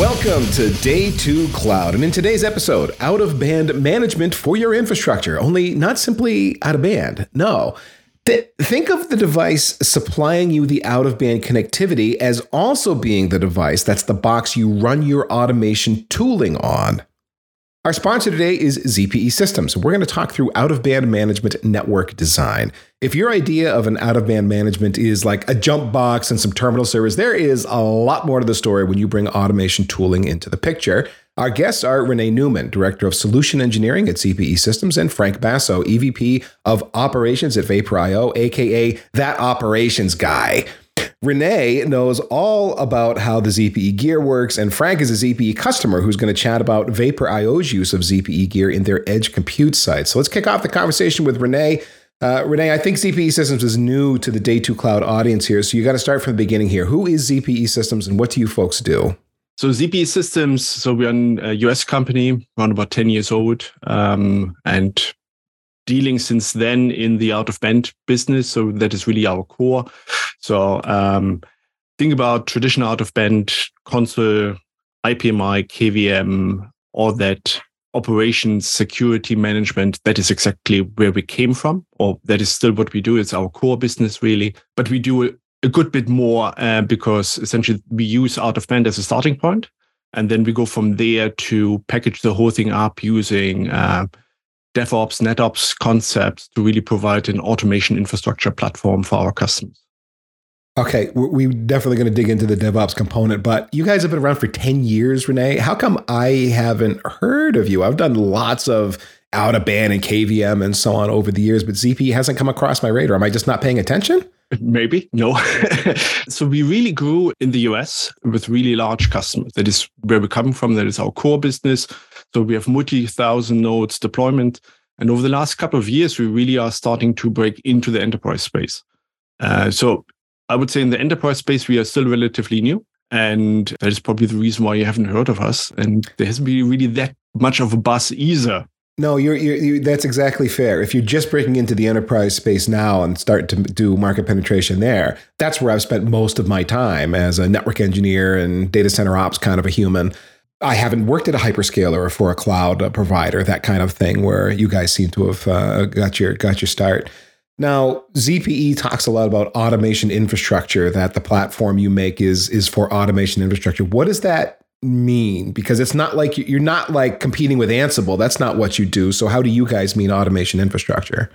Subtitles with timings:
[0.00, 1.94] Welcome to Day 2 Cloud.
[1.94, 5.38] And in today's episode, out of band management for your infrastructure.
[5.38, 7.28] Only not simply out of band.
[7.34, 7.76] No.
[8.24, 13.28] Th- think of the device supplying you the out of band connectivity as also being
[13.28, 17.02] the device that's the box you run your automation tooling on.
[17.90, 19.76] Our sponsor today is ZPE Systems.
[19.76, 22.70] We're going to talk through out of band management network design.
[23.00, 26.38] If your idea of an out of band management is like a jump box and
[26.38, 29.88] some terminal servers, there is a lot more to the story when you bring automation
[29.88, 31.08] tooling into the picture.
[31.36, 35.82] Our guests are Renee Newman, Director of Solution Engineering at ZPE Systems, and Frank Basso,
[35.82, 40.64] EVP of Operations at Vapor.io, aka that operations guy.
[41.22, 46.00] Renee knows all about how the ZPE gear works, and Frank is a ZPE customer
[46.00, 50.08] who's going to chat about Vapor.io's use of ZPE gear in their edge compute site.
[50.08, 51.82] So let's kick off the conversation with Renee.
[52.22, 55.62] Uh, Renee, I think ZPE Systems is new to the Day 2 Cloud audience here,
[55.62, 56.86] so you got to start from the beginning here.
[56.86, 59.14] Who is ZPE Systems and what do you folks do?
[59.58, 65.12] So ZPE Systems, so we're a US company, around about 10 years old, um, and
[65.86, 68.48] dealing since then in the out of band business.
[68.48, 69.84] So that is really our core.
[70.40, 71.42] So um,
[71.98, 74.56] think about traditional out of band console,
[75.04, 77.60] IPMI, KVM, all that
[77.94, 82.92] operations security management that is exactly where we came from or that is still what
[82.92, 86.82] we do it's our core business really but we do a good bit more uh,
[86.82, 89.68] because essentially we use out of band as a starting point
[90.12, 94.06] and then we go from there to package the whole thing up using uh,
[94.74, 99.80] DevOps, NetOps concepts to really provide an automation infrastructure platform for our customers.
[100.78, 104.20] Okay, we're definitely going to dig into the DevOps component, but you guys have been
[104.20, 105.56] around for 10 years, Renee.
[105.56, 107.82] How come I haven't heard of you?
[107.82, 108.96] I've done lots of
[109.32, 112.48] out of band and KVM and so on over the years, but ZP hasn't come
[112.48, 113.16] across my radar.
[113.16, 114.24] Am I just not paying attention?
[114.60, 115.36] Maybe, no.
[116.28, 119.52] so we really grew in the US with really large customers.
[119.54, 120.74] That is where we're coming from.
[120.74, 121.86] That is our core business.
[122.34, 124.60] So we have multi thousand nodes deployment.
[124.98, 128.02] And over the last couple of years, we really are starting to break into the
[128.02, 128.82] enterprise space.
[129.40, 130.04] Uh, so
[130.48, 132.84] I would say in the enterprise space, we are still relatively new.
[133.10, 135.72] And that is probably the reason why you haven't heard of us.
[135.78, 138.66] And there hasn't been really that much of a buzz either.
[138.98, 140.82] No, you're, you're, you're, that's exactly fair.
[140.82, 144.80] If you're just breaking into the enterprise space now and start to do market penetration
[144.80, 148.90] there, that's where I've spent most of my time as a network engineer and data
[148.90, 150.12] center ops kind of a human.
[150.60, 154.22] I haven't worked at a hyperscaler or for a cloud provider, that kind of thing,
[154.22, 157.08] where you guys seem to have uh, got your got your start.
[157.58, 160.90] Now, ZPE talks a lot about automation infrastructure.
[160.90, 163.84] That the platform you make is is for automation infrastructure.
[163.84, 165.52] What does that mean?
[165.52, 168.18] Because it's not like you're not like competing with Ansible.
[168.18, 169.12] That's not what you do.
[169.12, 171.30] So, how do you guys mean automation infrastructure?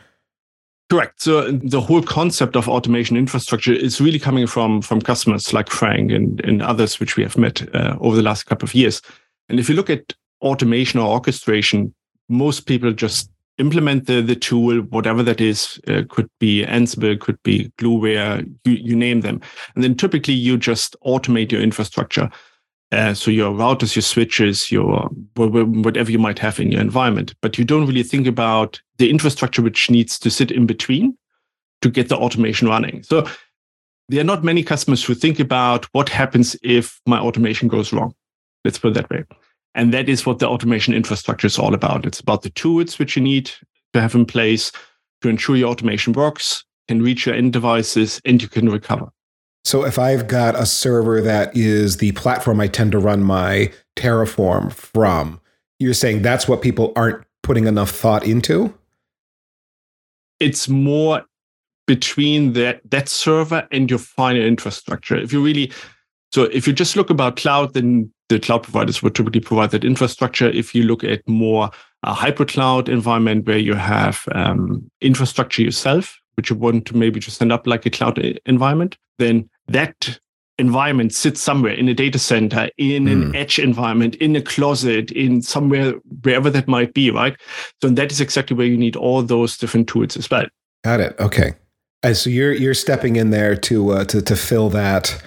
[0.90, 1.20] Correct.
[1.22, 6.12] So the whole concept of automation infrastructure is really coming from from customers like Frank
[6.12, 9.02] and, and others, which we have met uh, over the last couple of years.
[9.50, 11.94] And if you look at automation or orchestration,
[12.30, 17.42] most people just implement the, the tool, whatever that is, uh, could be Ansible, could
[17.44, 19.42] be Gluware, you, you name them.
[19.74, 22.30] And then typically you just automate your infrastructure.
[22.92, 27.58] Uh, so your routers, your switches, your whatever you might have in your environment, but
[27.58, 31.18] you don't really think about the infrastructure which needs to sit in between
[31.82, 33.04] to get the automation running.
[33.04, 33.28] So
[34.08, 38.14] there are not many customers who think about what happens if my automation goes wrong.
[38.64, 39.24] Let's put it that way.
[39.74, 42.06] And that is what the automation infrastructure is all about.
[42.06, 43.52] It's about the tools which you need
[43.94, 44.72] to have in place
[45.22, 49.10] to ensure your automation works, can reach your end devices, and you can recover.
[49.66, 53.74] So if I've got a server that is the platform I tend to run my
[53.96, 55.42] Terraform from,
[55.80, 58.72] you're saying that's what people aren't putting enough thought into?
[60.40, 61.24] It's more
[61.88, 65.16] between that that server and your final infrastructure.
[65.16, 65.72] If you really
[66.32, 69.86] so if you just look about cloud, then the cloud providers would typically provide that
[69.86, 70.48] infrastructure.
[70.48, 71.72] If you look at more
[72.04, 77.20] a hybrid cloud environment where you have um, infrastructure yourself, which you want to maybe
[77.20, 80.20] just stand up like a cloud environment, then that
[80.58, 83.12] environment sits somewhere in a data center, in mm.
[83.12, 83.36] an hmm.
[83.36, 87.36] edge environment, in a closet, in somewhere, wherever that might be, right?
[87.82, 90.46] So that is exactly where you need all those different tools as well.
[90.84, 91.16] Got it.
[91.20, 91.54] Okay.
[92.14, 95.20] So you're you're stepping in there to uh, to to fill that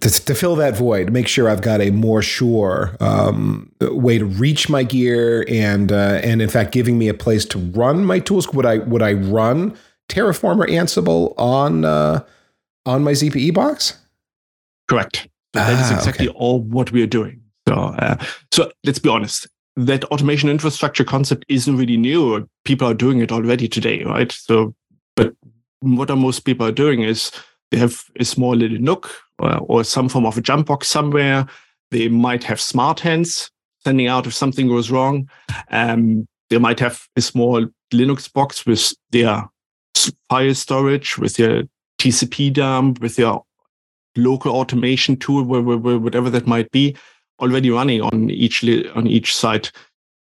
[0.00, 4.24] to, to, fill that void, make sure I've got a more sure um, way to
[4.24, 8.20] reach my gear, and uh, and in fact, giving me a place to run my
[8.20, 8.52] tools.
[8.52, 9.76] Would I would I run
[10.08, 12.24] Terraform or Ansible on uh,
[12.86, 13.98] on my ZPE box?
[14.88, 15.28] Correct.
[15.52, 16.38] that is ah, exactly okay.
[16.38, 17.42] all what we are doing.
[17.68, 18.16] So, uh,
[18.52, 19.46] so let's be honest.
[19.76, 22.48] That automation infrastructure concept isn't really new.
[22.64, 24.32] People are doing it already today, right?
[24.32, 24.74] So,
[25.14, 25.34] but
[25.80, 27.30] what are most people are doing is
[27.70, 29.08] they have a small little NUC
[29.38, 31.46] or, or some form of a jump box somewhere.
[31.90, 33.50] They might have smart hands
[33.84, 35.28] sending out if something goes wrong.
[35.70, 39.44] Um, they might have a small Linux box with their
[40.28, 41.64] file storage, with their
[41.98, 43.44] TCP dump, with your
[44.16, 46.96] local automation tool, whatever that might be,
[47.40, 48.64] already running on each
[48.94, 49.72] on each site.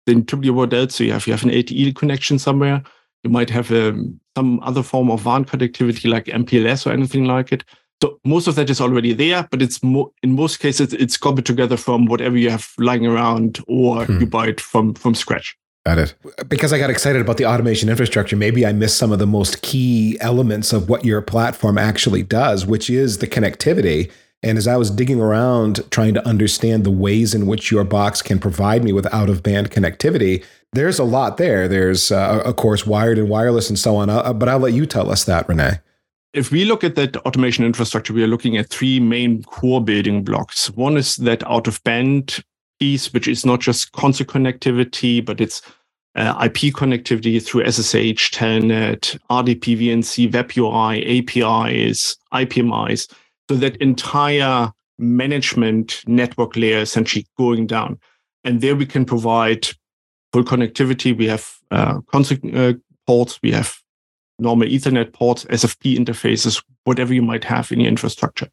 [0.06, 1.26] Then typically what else do you have?
[1.26, 2.82] You have an LTE connection somewhere.
[3.24, 7.52] You might have um, some other form of WAN connectivity like MPLS or anything like
[7.52, 7.64] it.
[8.00, 11.46] So most of that is already there, but it's mo- in most cases it's copied
[11.46, 14.20] together from whatever you have lying around, or hmm.
[14.20, 15.56] you buy it from from scratch.
[15.88, 16.14] Got it.
[16.48, 19.62] Because I got excited about the automation infrastructure, maybe I missed some of the most
[19.62, 24.10] key elements of what your platform actually does, which is the connectivity.
[24.42, 28.20] And as I was digging around trying to understand the ways in which your box
[28.20, 30.44] can provide me with out of band connectivity,
[30.74, 31.66] there's a lot there.
[31.68, 34.10] There's, uh, of course, wired and wireless and so on.
[34.10, 35.78] Uh, but I'll let you tell us that, Renee.
[36.34, 40.22] if we look at that automation infrastructure, we are looking at three main core building
[40.22, 40.68] blocks.
[40.68, 42.44] One is that out of band
[42.78, 45.62] piece, which is not just console connectivity, but it's
[46.18, 53.12] uh, IP connectivity through SSH, Telnet, RDP, VNC, Web UI, APIs, IPMIs.
[53.48, 58.00] So that entire management network layer essentially going down.
[58.42, 59.68] And there we can provide
[60.32, 61.16] full connectivity.
[61.16, 62.72] We have uh, uh,
[63.06, 63.76] ports, we have
[64.40, 68.48] normal Ethernet ports, SFP interfaces, whatever you might have in your infrastructure.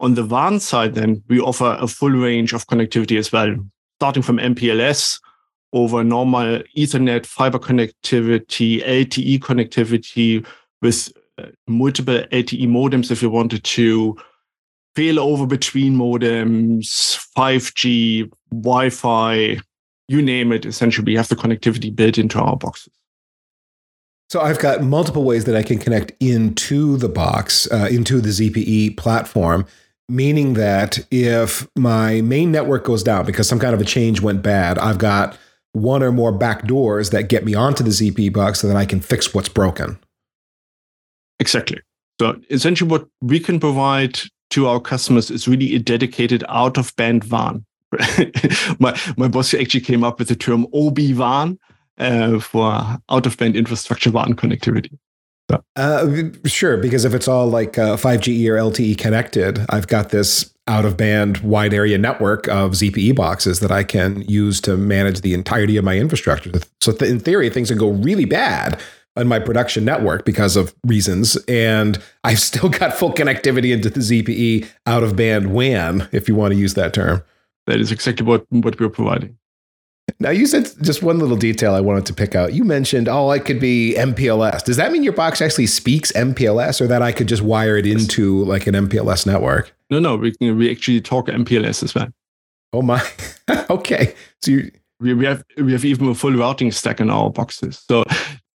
[0.00, 3.54] On the WAN side, then we offer a full range of connectivity as well,
[3.98, 5.20] starting from MPLS
[5.72, 10.46] over normal Ethernet, fiber connectivity, LTE connectivity
[10.82, 14.16] with uh, multiple LTE modems if you wanted to,
[14.96, 19.60] fail over between modems, 5G, Wi Fi,
[20.08, 20.66] you name it.
[20.66, 22.92] Essentially, we have the connectivity built into our boxes.
[24.30, 28.28] So I've got multiple ways that I can connect into the box, uh, into the
[28.28, 29.66] ZPE platform,
[30.08, 34.42] meaning that if my main network goes down because some kind of a change went
[34.42, 35.38] bad, I've got
[35.72, 38.86] one or more back doors that get me onto the ZP box so that I
[38.86, 39.98] can fix what's broken.
[41.40, 41.80] Exactly.
[42.20, 44.18] So essentially what we can provide
[44.50, 47.64] to our customers is really a dedicated out of band WAN.
[48.78, 51.58] my, my boss actually came up with the term OB WAN
[51.98, 52.72] uh, for
[53.08, 54.98] out of band infrastructure WAN connectivity.
[55.50, 55.62] So.
[55.76, 60.52] Uh, sure, because if it's all like uh, 5G or LTE connected, I've got this
[60.68, 65.22] out of band wide area network of ZPE boxes that I can use to manage
[65.22, 66.52] the entirety of my infrastructure.
[66.80, 68.80] So, th- in theory, things can go really bad
[69.16, 74.00] on my production network because of reasons, and I've still got full connectivity into the
[74.00, 77.24] ZPE out of band WAN, if you want to use that term.
[77.66, 79.36] That is exactly what, what we're providing.
[80.20, 82.52] Now you said just one little detail I wanted to pick out.
[82.52, 84.64] You mentioned, oh, it could be MPLS.
[84.64, 87.86] Does that mean your box actually speaks MPLS, or that I could just wire it
[87.86, 89.74] into like an MPLS network?
[89.90, 92.08] No, no, we we actually talk MPLS as well.
[92.72, 93.00] Oh my,
[93.70, 94.14] okay.
[94.42, 97.84] So you, we, we have we have even a full routing stack in our boxes.
[97.88, 98.02] So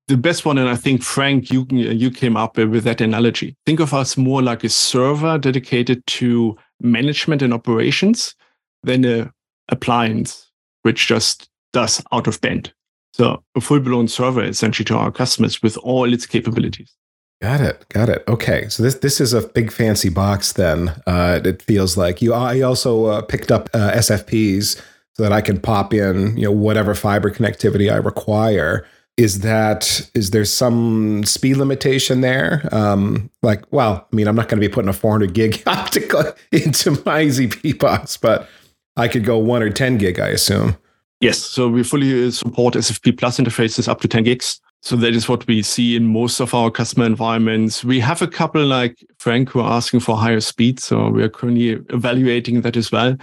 [0.08, 3.54] the best one, and I think Frank, you you came up with that analogy.
[3.66, 8.34] Think of us more like a server dedicated to management and operations
[8.82, 9.30] than a
[9.68, 10.50] appliance
[10.82, 12.72] which just does out of band.
[13.12, 16.94] So a full blown server essentially to our customers with all its capabilities.
[17.43, 17.87] Got it.
[17.88, 18.22] Got it.
[18.28, 18.69] Okay.
[18.69, 20.90] So this this is a big fancy box then.
[21.06, 22.34] Uh, it feels like you.
[22.34, 24.81] I also uh, picked up uh, SFPs
[25.15, 28.86] so that I can pop in you know whatever fiber connectivity I require.
[29.17, 32.69] Is that is there some speed limitation there?
[32.72, 36.24] Um, like, well, I mean, I'm not going to be putting a 400 gig optical
[36.53, 38.48] into my ZP box, but
[38.96, 40.77] I could go one or 10 gig, I assume.
[41.20, 41.39] Yes.
[41.39, 44.60] So we fully support SFP Plus interfaces up to 10 gigs.
[44.82, 47.84] So that is what we see in most of our customer environments.
[47.84, 50.81] We have a couple like Frank who are asking for higher speed.
[50.81, 53.17] So we are currently evaluating that as well.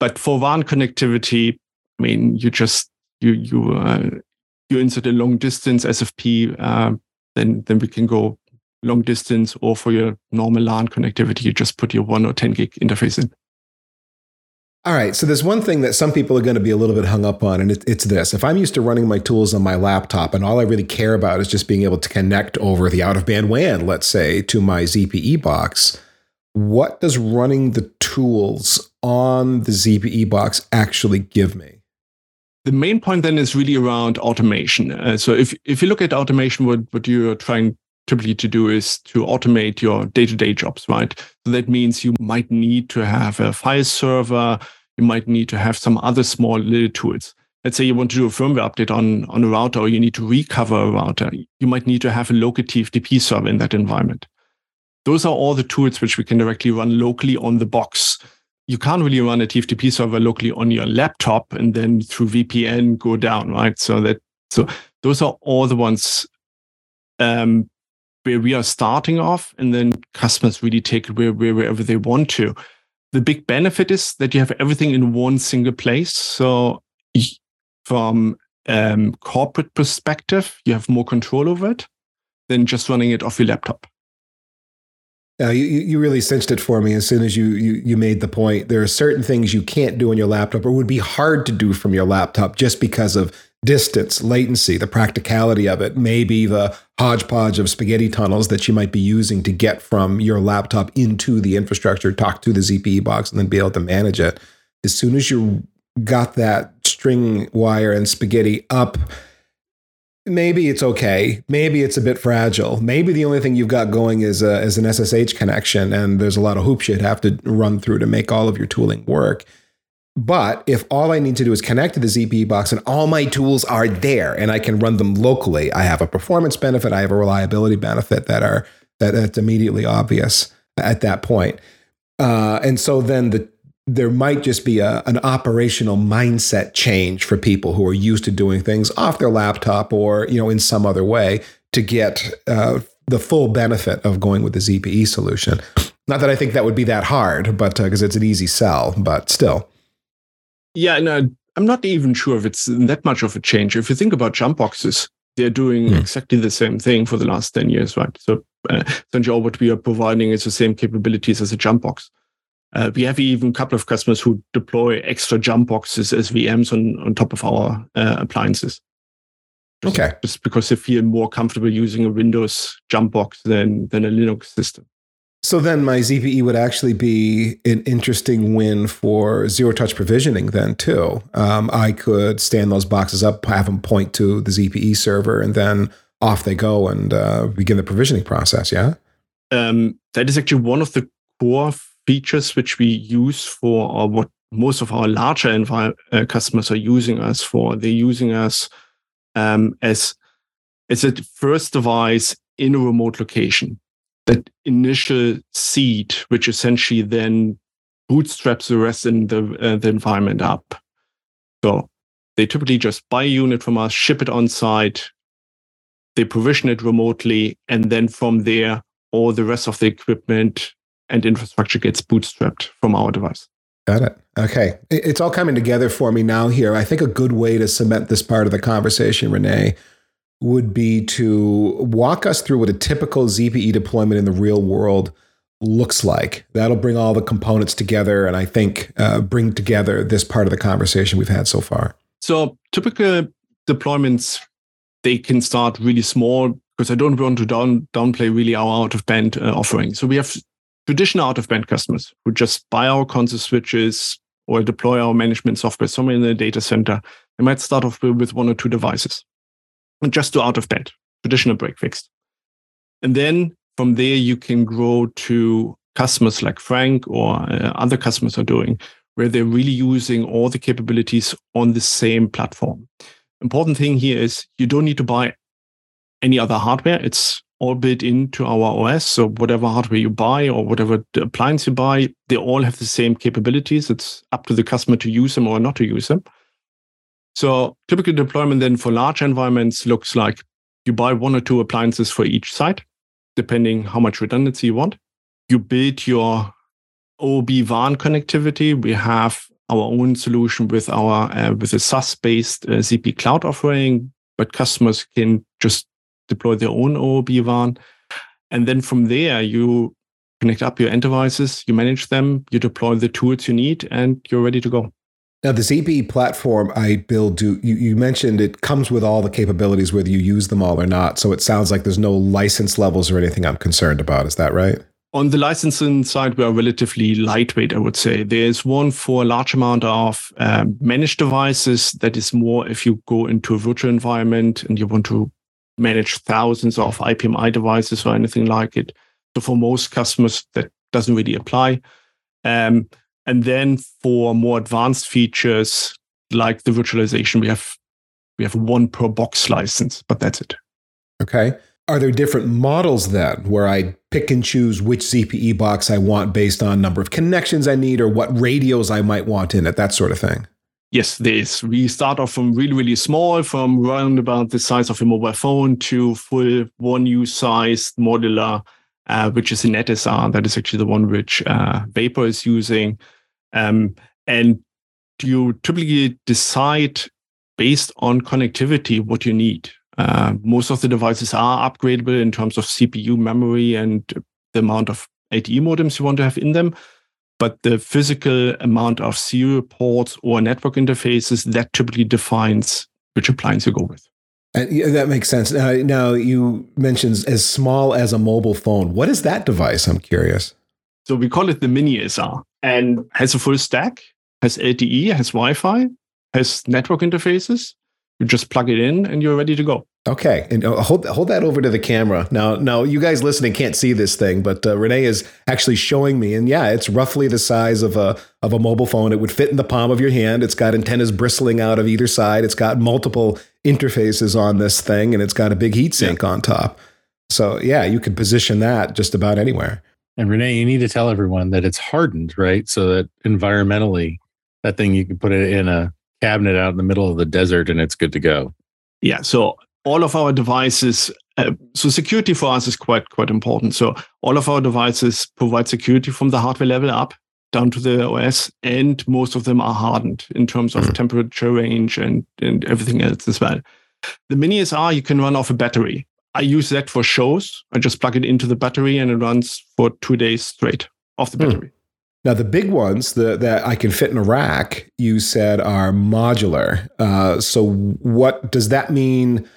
[0.00, 1.58] But for WAN connectivity,
[1.98, 2.90] I mean, you just,
[3.20, 4.10] you, you, uh,
[4.70, 6.92] you insert a long distance SFP, uh,
[7.34, 8.38] then, then we can go
[8.82, 12.52] long distance or for your normal LAN connectivity, you just put your one or 10
[12.52, 13.30] gig interface in.
[14.86, 15.16] All right.
[15.16, 17.24] So there's one thing that some people are going to be a little bit hung
[17.24, 18.32] up on, and it, it's this.
[18.32, 21.14] If I'm used to running my tools on my laptop and all I really care
[21.14, 24.42] about is just being able to connect over the out of band WAN, let's say,
[24.42, 26.00] to my ZPE box,
[26.52, 31.80] what does running the tools on the ZPE box actually give me?
[32.64, 34.92] The main point then is really around automation.
[34.92, 37.76] Uh, so if, if you look at automation, what, what you're trying
[38.06, 41.18] typically to do is to automate your day-to-day jobs, right?
[41.44, 44.60] So that means you might need to have a file server,
[44.96, 47.34] you might need to have some other small little tools.
[47.64, 49.98] Let's say you want to do a firmware update on, on a router or you
[49.98, 51.30] need to recover a router.
[51.58, 54.26] You might need to have a local TFTP server in that environment.
[55.04, 58.18] Those are all the tools which we can directly run locally on the box.
[58.68, 62.98] you can't really run a TFTP server locally on your laptop and then through VPN
[62.98, 63.78] go down, right?
[63.78, 64.66] So that so
[65.02, 66.26] those are all the ones
[67.18, 67.68] um,
[68.24, 71.96] where we are starting off, and then customers really take it where, where, wherever they
[71.96, 72.54] want to.
[73.12, 76.12] The big benefit is that you have everything in one single place.
[76.12, 76.82] So
[77.84, 78.36] from
[78.68, 81.86] um, corporate perspective, you have more control over it
[82.48, 83.86] than just running it off your laptop.
[85.38, 88.20] Now, you, you really cinched it for me as soon as you, you you made
[88.20, 88.68] the point.
[88.68, 91.52] There are certain things you can't do on your laptop or would be hard to
[91.52, 93.32] do from your laptop just because of
[93.64, 98.92] distance, latency, the practicality of it, maybe the hodgepodge of spaghetti tunnels that you might
[98.92, 103.30] be using to get from your laptop into the infrastructure, talk to the ZPE box,
[103.30, 104.38] and then be able to manage it.
[104.84, 105.66] As soon as you
[106.04, 108.98] got that string wire and spaghetti up,
[110.26, 111.42] maybe it's okay.
[111.48, 112.80] Maybe it's a bit fragile.
[112.80, 116.36] Maybe the only thing you've got going is, a, is an SSH connection, and there's
[116.36, 119.04] a lot of hoops you'd have to run through to make all of your tooling
[119.06, 119.44] work.
[120.16, 123.06] But if all I need to do is connect to the ZPE box and all
[123.06, 126.92] my tools are there and I can run them locally, I have a performance benefit,
[126.92, 128.66] I have a reliability benefit that are
[128.98, 131.60] that, that's immediately obvious at that point.
[132.18, 133.48] Uh, and so then the
[133.88, 138.32] there might just be a, an operational mindset change for people who are used to
[138.32, 141.40] doing things off their laptop or you know in some other way
[141.72, 145.60] to get uh, the full benefit of going with the ZPE solution.
[146.08, 148.46] Not that I think that would be that hard, but because uh, it's an easy
[148.46, 149.68] sell, but still.
[150.76, 153.76] Yeah, no, I'm not even sure if it's that much of a change.
[153.76, 155.98] If you think about jump boxes, they're doing mm.
[155.98, 158.14] exactly the same thing for the last 10 years, right?
[158.20, 161.82] So uh, essentially all what we are providing is the same capabilities as a jump
[161.82, 162.10] box.
[162.74, 166.72] Uh, we have even a couple of customers who deploy extra jump boxes as VMs
[166.72, 168.80] on, on top of our uh, appliances.
[169.82, 170.16] Just, okay.
[170.22, 174.46] Just because they feel more comfortable using a Windows jump box than, than a Linux
[174.46, 174.86] system.
[175.46, 180.74] So then my ZPE would actually be an interesting win for zero touch provisioning then
[180.74, 181.22] too.
[181.34, 185.54] Um, I could stand those boxes up, have them point to the ZPE server, and
[185.54, 185.88] then
[186.20, 188.72] off they go and uh, begin the provisioning process.
[188.72, 188.94] Yeah.
[189.52, 191.70] Um, that is actually one of the core
[192.08, 196.76] features which we use for or what most of our larger envi- uh, customers are
[196.76, 197.76] using us for.
[197.76, 198.68] They're using us
[199.36, 200.16] um, as
[200.90, 203.78] as a first device in a remote location
[204.26, 207.58] that initial seed, which essentially then
[208.08, 210.74] bootstraps the rest in the uh, the environment up.
[211.64, 211.88] So
[212.36, 215.10] they typically just buy a unit from us, ship it on site,
[216.16, 220.74] they provision it remotely, and then from there, all the rest of the equipment
[221.08, 223.48] and infrastructure gets bootstrapped from our device.
[223.86, 224.18] Got it.
[224.36, 224.78] Okay.
[224.90, 226.74] It's all coming together for me now here.
[226.74, 229.76] I think a good way to cement this part of the conversation, Rene,
[230.40, 235.12] would be to walk us through what a typical ZPE deployment in the real world
[235.60, 236.44] looks like.
[236.52, 240.50] That'll bring all the components together and I think uh, bring together this part of
[240.50, 241.96] the conversation we've had so far.
[242.20, 243.26] So, typical
[243.66, 244.40] deployments,
[245.02, 248.94] they can start really small because I don't want to down, downplay really our out
[248.94, 249.94] of band uh, offering.
[249.94, 250.36] So, we have
[250.86, 255.58] traditional out of band customers who just buy our console switches or deploy our management
[255.58, 257.00] software somewhere in the data center.
[257.38, 259.24] They might start off with one or two devices
[260.02, 262.08] and just do out of band, traditional break fix.
[263.02, 268.38] And then from there, you can grow to customers like Frank or uh, other customers
[268.38, 268.80] are doing,
[269.14, 272.86] where they're really using all the capabilities on the same platform.
[273.40, 275.34] Important thing here is you don't need to buy
[276.22, 277.00] any other hardware.
[277.02, 279.04] It's all built into our OS.
[279.04, 283.14] So whatever hardware you buy or whatever appliance you buy, they all have the same
[283.14, 283.90] capabilities.
[283.90, 286.22] It's up to the customer to use them or not to use them.
[287.36, 290.42] So typical deployment then for large environments looks like
[290.86, 292.82] you buy one or two appliances for each site,
[293.36, 294.96] depending how much redundancy you want.
[295.50, 296.50] You build your
[297.20, 298.80] OB WAN connectivity.
[298.80, 304.10] We have our own solution with our uh, with a SaaS-based uh, ZP Cloud offering,
[304.38, 305.86] but customers can just
[306.28, 307.76] deploy their own OB WAN.
[308.50, 309.94] And then from there, you
[310.40, 314.24] connect up your end devices, you manage them, you deploy the tools you need, and
[314.30, 314.90] you're ready to go.
[315.42, 319.30] Now, the ZPE platform I build, do you, you mentioned it comes with all the
[319.30, 321.18] capabilities, whether you use them all or not.
[321.18, 324.26] So it sounds like there's no license levels or anything I'm concerned about.
[324.26, 324.78] Is that right?
[325.12, 328.22] On the licensing side, we are relatively lightweight, I would say.
[328.22, 333.02] There's one for a large amount of um, managed devices that is more if you
[333.06, 335.30] go into a virtual environment and you want to
[335.78, 338.92] manage thousands of IPMI devices or anything like it.
[339.36, 341.80] So for most customers, that doesn't really apply.
[342.44, 342.88] Um,
[343.26, 345.94] and then for more advanced features
[346.32, 347.76] like the virtualization, we have
[348.38, 350.54] we have one per box license, but that's it.
[351.22, 351.54] Okay.
[351.88, 356.34] are there different models then where I pick and choose which ZPE box I want
[356.34, 359.76] based on number of connections I need or what radios I might want in it,
[359.76, 360.46] that sort of thing?
[360.90, 361.62] Yes, there is.
[361.62, 365.32] We start off from really, really small, from around about the size of a mobile
[365.32, 368.62] phone to full one use size modular,
[369.08, 370.32] uh, which is a NetSR.
[370.32, 372.98] That is actually the one which uh, Vapor is using.
[373.56, 373.94] Um,
[374.26, 374.62] and
[375.22, 377.00] you typically decide
[377.56, 379.70] based on connectivity what you need.
[379.98, 384.04] Uh, most of the devices are upgradable in terms of CPU memory and
[384.52, 386.74] the amount of LTE modems you want to have in them.
[387.38, 393.66] But the physical amount of serial ports or network interfaces that typically defines which appliance
[393.66, 394.06] you go with.
[394.54, 395.52] Uh, yeah, that makes sense.
[395.52, 398.94] Now, you mentioned as small as a mobile phone.
[398.94, 399.86] What is that device?
[399.86, 400.54] I'm curious.
[401.06, 404.02] So we call it the Mini SR and has a full stack,
[404.42, 405.86] has LTE, has Wi Fi,
[406.34, 407.74] has network interfaces,
[408.18, 409.86] you just plug it in and you're ready to go.
[410.08, 412.28] Okay, and uh, hold hold that over to the camera.
[412.30, 416.20] Now, now you guys listening can't see this thing, but uh, Renee is actually showing
[416.20, 419.12] me, and yeah, it's roughly the size of a of a mobile phone.
[419.12, 420.44] It would fit in the palm of your hand.
[420.44, 422.44] It's got antennas bristling out of either side.
[422.44, 426.28] It's got multiple interfaces on this thing, and it's got a big heatsink yeah.
[426.28, 426.78] on top.
[427.28, 429.82] So yeah, you could position that just about anywhere.
[430.16, 432.68] And Renee, you need to tell everyone that it's hardened, right?
[432.68, 434.16] So that environmentally,
[434.62, 437.26] that thing you can put it in a cabinet out in the middle of the
[437.26, 438.54] desert and it's good to go.
[439.02, 439.22] Yeah.
[439.22, 443.74] So all of our devices, uh, so security for us is quite quite important.
[443.74, 447.14] So all of our devices provide security from the hardware level up
[447.52, 450.92] down to the OS, and most of them are hardened in terms of mm-hmm.
[450.92, 453.60] temperature range and and everything else as well.
[454.28, 456.06] The Mini SR you can run off a battery.
[456.36, 457.64] I use that for shows.
[457.72, 460.88] I just plug it into the battery and it runs for two days straight
[461.18, 461.44] off the hmm.
[461.44, 461.68] battery.
[461.68, 461.72] Mm.
[462.26, 465.92] Now, the big ones the, that I can fit in a rack, you said are
[465.92, 466.88] modular.
[466.98, 469.48] Uh, so, what does that mean?